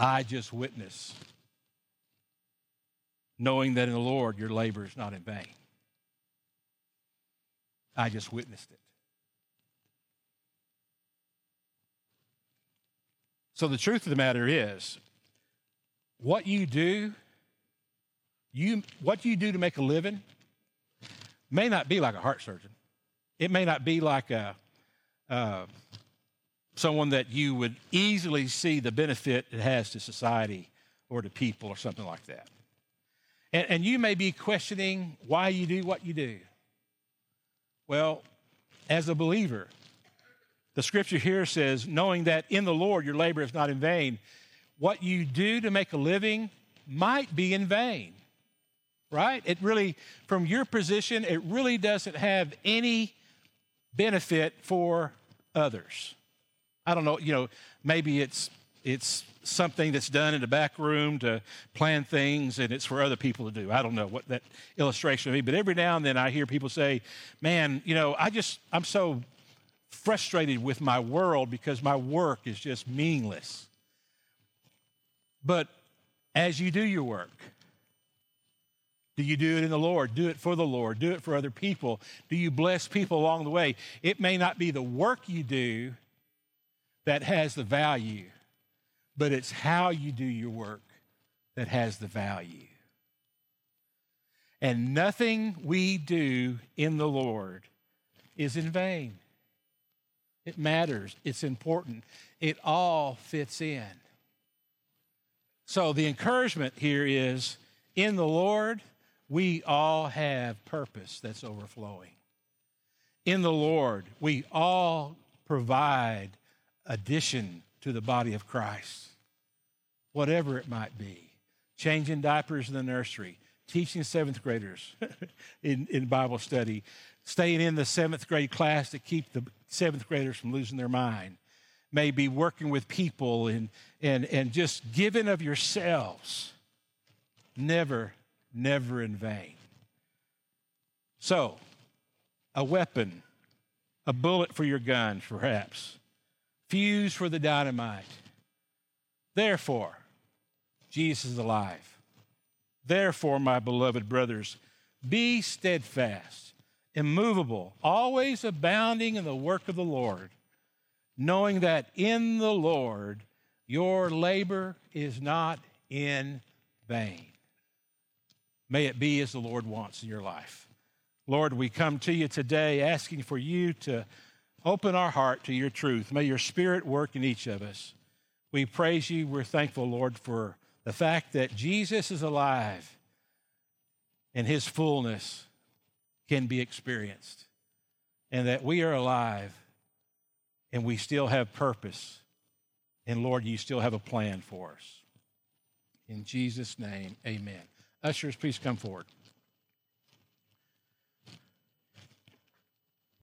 I 0.00 0.22
just 0.22 0.50
witnessed 0.50 1.14
knowing 3.38 3.74
that 3.74 3.86
in 3.86 3.92
the 3.92 4.00
Lord 4.00 4.38
your 4.38 4.48
labor 4.48 4.86
is 4.86 4.96
not 4.96 5.12
in 5.12 5.20
vain. 5.20 5.46
I 7.94 8.08
just 8.08 8.32
witnessed 8.32 8.70
it. 8.70 8.78
So 13.52 13.68
the 13.68 13.76
truth 13.76 14.06
of 14.06 14.10
the 14.10 14.16
matter 14.16 14.48
is, 14.48 14.98
what 16.18 16.46
you 16.46 16.64
do, 16.64 17.12
you 18.54 18.82
what 19.02 19.26
you 19.26 19.36
do 19.36 19.52
to 19.52 19.58
make 19.58 19.76
a 19.76 19.82
living 19.82 20.22
may 21.50 21.68
not 21.68 21.90
be 21.90 22.00
like 22.00 22.14
a 22.14 22.20
heart 22.20 22.40
surgeon. 22.40 22.70
It 23.38 23.50
may 23.50 23.66
not 23.66 23.84
be 23.84 24.00
like 24.00 24.30
a 24.30 24.56
uh, 25.28 25.66
someone 26.80 27.10
that 27.10 27.30
you 27.30 27.54
would 27.54 27.76
easily 27.92 28.48
see 28.48 28.80
the 28.80 28.90
benefit 28.90 29.46
it 29.50 29.60
has 29.60 29.90
to 29.90 30.00
society 30.00 30.68
or 31.08 31.22
to 31.22 31.30
people 31.30 31.68
or 31.68 31.76
something 31.76 32.04
like 32.04 32.24
that. 32.26 32.48
And, 33.52 33.66
and 33.68 33.84
you 33.84 33.98
may 33.98 34.14
be 34.14 34.32
questioning 34.32 35.16
why 35.26 35.48
you 35.48 35.66
do 35.66 35.82
what 35.82 36.04
you 36.04 36.14
do. 36.14 36.38
Well, 37.86 38.22
as 38.88 39.08
a 39.08 39.14
believer, 39.14 39.68
the 40.74 40.82
scripture 40.82 41.18
here 41.18 41.44
says, 41.46 41.86
knowing 41.86 42.24
that 42.24 42.44
in 42.48 42.64
the 42.64 42.74
Lord 42.74 43.04
your 43.04 43.16
labor 43.16 43.42
is 43.42 43.52
not 43.52 43.70
in 43.70 43.78
vain 43.78 44.18
what 44.78 45.02
you 45.02 45.26
do 45.26 45.60
to 45.60 45.70
make 45.70 45.92
a 45.92 45.96
living 45.98 46.48
might 46.86 47.36
be 47.36 47.52
in 47.52 47.66
vain, 47.66 48.14
right? 49.10 49.42
It 49.44 49.58
really, 49.60 49.94
from 50.26 50.46
your 50.46 50.64
position, 50.64 51.24
it 51.24 51.42
really 51.44 51.76
doesn't 51.76 52.16
have 52.16 52.54
any 52.64 53.12
benefit 53.94 54.54
for 54.62 55.12
others. 55.54 56.14
I 56.86 56.94
don't 56.94 57.04
know, 57.04 57.18
you 57.18 57.32
know, 57.32 57.48
maybe 57.84 58.20
it's 58.20 58.50
it's 58.82 59.24
something 59.42 59.92
that's 59.92 60.08
done 60.08 60.32
in 60.34 60.40
the 60.40 60.46
back 60.46 60.78
room 60.78 61.18
to 61.18 61.42
plan 61.74 62.04
things 62.04 62.58
and 62.58 62.72
it's 62.72 62.84
for 62.84 63.02
other 63.02 63.16
people 63.16 63.44
to 63.46 63.50
do. 63.50 63.70
I 63.70 63.82
don't 63.82 63.94
know 63.94 64.06
what 64.06 64.26
that 64.28 64.42
illustration 64.78 65.32
would 65.32 65.44
be, 65.44 65.52
but 65.52 65.58
every 65.58 65.74
now 65.74 65.96
and 65.96 66.04
then 66.04 66.16
I 66.16 66.30
hear 66.30 66.46
people 66.46 66.68
say, 66.68 67.02
"Man, 67.40 67.82
you 67.84 67.94
know, 67.94 68.14
I 68.18 68.30
just 68.30 68.60
I'm 68.72 68.84
so 68.84 69.22
frustrated 69.90 70.62
with 70.62 70.80
my 70.80 70.98
world 70.98 71.50
because 71.50 71.82
my 71.82 71.96
work 71.96 72.40
is 72.44 72.58
just 72.58 72.88
meaningless." 72.88 73.66
But 75.44 75.68
as 76.34 76.60
you 76.60 76.70
do 76.70 76.82
your 76.82 77.04
work, 77.04 77.30
do 79.16 79.22
you 79.22 79.36
do 79.36 79.58
it 79.58 79.64
in 79.64 79.70
the 79.70 79.78
Lord? 79.78 80.14
Do 80.14 80.28
it 80.28 80.38
for 80.38 80.56
the 80.56 80.64
Lord. 80.64 80.98
Do 80.98 81.12
it 81.12 81.22
for 81.22 81.34
other 81.34 81.50
people. 81.50 82.00
Do 82.30 82.36
you 82.36 82.50
bless 82.50 82.88
people 82.88 83.18
along 83.18 83.44
the 83.44 83.50
way? 83.50 83.76
It 84.02 84.20
may 84.20 84.38
not 84.38 84.58
be 84.58 84.70
the 84.70 84.82
work 84.82 85.28
you 85.28 85.42
do 85.42 85.94
that 87.04 87.22
has 87.22 87.54
the 87.54 87.64
value, 87.64 88.26
but 89.16 89.32
it's 89.32 89.50
how 89.50 89.90
you 89.90 90.12
do 90.12 90.24
your 90.24 90.50
work 90.50 90.82
that 91.56 91.68
has 91.68 91.98
the 91.98 92.06
value. 92.06 92.66
And 94.60 94.92
nothing 94.92 95.56
we 95.64 95.96
do 95.96 96.58
in 96.76 96.98
the 96.98 97.08
Lord 97.08 97.62
is 98.36 98.56
in 98.56 98.70
vain. 98.70 99.18
It 100.44 100.58
matters, 100.58 101.16
it's 101.24 101.44
important, 101.44 102.04
it 102.40 102.58
all 102.64 103.16
fits 103.22 103.60
in. 103.60 103.84
So 105.66 105.92
the 105.92 106.06
encouragement 106.06 106.74
here 106.76 107.06
is 107.06 107.56
in 107.94 108.16
the 108.16 108.26
Lord, 108.26 108.80
we 109.28 109.62
all 109.62 110.08
have 110.08 110.62
purpose 110.64 111.20
that's 111.20 111.44
overflowing. 111.44 112.10
In 113.24 113.42
the 113.42 113.52
Lord, 113.52 114.06
we 114.18 114.44
all 114.50 115.16
provide 115.46 116.30
addition 116.86 117.62
to 117.82 117.92
the 117.92 118.00
body 118.00 118.34
of 118.34 118.46
Christ, 118.46 119.08
whatever 120.12 120.58
it 120.58 120.68
might 120.68 120.96
be. 120.98 121.30
Changing 121.76 122.20
diapers 122.20 122.68
in 122.68 122.74
the 122.74 122.82
nursery, 122.82 123.38
teaching 123.66 124.02
seventh 124.02 124.42
graders 124.42 124.94
in, 125.62 125.86
in 125.90 126.06
Bible 126.06 126.38
study, 126.38 126.82
staying 127.24 127.60
in 127.60 127.74
the 127.74 127.84
seventh 127.84 128.28
grade 128.28 128.50
class 128.50 128.90
to 128.90 128.98
keep 128.98 129.32
the 129.32 129.42
seventh 129.68 130.06
graders 130.08 130.36
from 130.36 130.52
losing 130.52 130.76
their 130.76 130.88
mind, 130.88 131.36
maybe 131.92 132.28
working 132.28 132.68
with 132.68 132.86
people 132.88 133.48
and, 133.48 133.70
and, 134.02 134.26
and 134.26 134.52
just 134.52 134.92
giving 134.92 135.28
of 135.28 135.40
yourselves. 135.40 136.52
Never, 137.56 138.12
never 138.52 139.02
in 139.02 139.16
vain. 139.16 139.54
So, 141.18 141.56
a 142.54 142.64
weapon, 142.64 143.22
a 144.06 144.12
bullet 144.12 144.52
for 144.52 144.64
your 144.64 144.78
gun, 144.78 145.22
perhaps, 145.26 145.98
fuse 146.70 147.12
for 147.12 147.28
the 147.28 147.38
dynamite. 147.38 148.04
Therefore, 149.35 149.98
Jesus 150.88 151.33
is 151.33 151.38
alive. 151.38 151.98
Therefore, 152.87 153.38
my 153.38 153.59
beloved 153.59 154.09
brothers, 154.09 154.56
be 155.06 155.42
steadfast, 155.42 156.54
immovable, 156.94 157.74
always 157.83 158.44
abounding 158.44 159.16
in 159.16 159.24
the 159.24 159.37
work 159.37 159.68
of 159.68 159.76
the 159.76 159.85
Lord, 159.85 160.30
knowing 161.18 161.61
that 161.61 161.90
in 161.94 162.38
the 162.38 162.52
Lord 162.52 163.24
your 163.66 164.11
labor 164.11 164.76
is 164.92 165.20
not 165.20 165.59
in 165.88 166.40
vain. 166.88 167.26
May 168.68 168.87
it 168.87 168.98
be 168.98 169.20
as 169.20 169.33
the 169.33 169.40
Lord 169.40 169.66
wants 169.66 170.02
in 170.02 170.09
your 170.09 170.22
life. 170.22 170.68
Lord, 171.26 171.52
we 171.52 171.68
come 171.68 171.98
to 172.00 172.12
you 172.12 172.28
today 172.28 172.83
asking 172.83 173.22
for 173.22 173.38
you 173.38 173.72
to 173.74 174.04
open 174.64 174.94
our 174.94 175.11
heart 175.11 175.44
to 175.44 175.55
your 175.55 175.70
truth. 175.70 176.12
May 176.12 176.25
your 176.25 176.38
spirit 176.38 176.87
work 176.87 177.14
in 177.14 177.25
each 177.25 177.46
of 177.46 177.62
us. 177.62 177.94
We 178.53 178.66
praise 178.66 179.11
you. 179.11 179.27
We're 179.27 179.44
thankful, 179.44 179.88
Lord, 179.88 180.18
for 180.18 180.57
the 180.85 180.92
fact 180.92 181.33
that 181.35 181.55
Jesus 181.55 182.11
is 182.11 182.23
alive 182.23 182.96
and 184.35 184.46
his 184.46 184.66
fullness 184.66 185.46
can 186.29 186.46
be 186.46 186.61
experienced, 186.61 187.46
and 188.31 188.46
that 188.46 188.62
we 188.62 188.83
are 188.83 188.92
alive 188.92 189.53
and 190.73 190.85
we 190.85 190.96
still 190.96 191.27
have 191.27 191.53
purpose. 191.53 192.20
And 193.07 193.25
Lord, 193.25 193.44
you 193.44 193.57
still 193.57 193.81
have 193.81 193.94
a 193.94 193.99
plan 193.99 194.40
for 194.40 194.70
us. 194.77 195.01
In 196.09 196.25
Jesus' 196.25 196.79
name, 196.79 197.16
amen. 197.27 197.62
Ushers, 198.03 198.37
please 198.37 198.59
come 198.59 198.77
forward. 198.77 199.07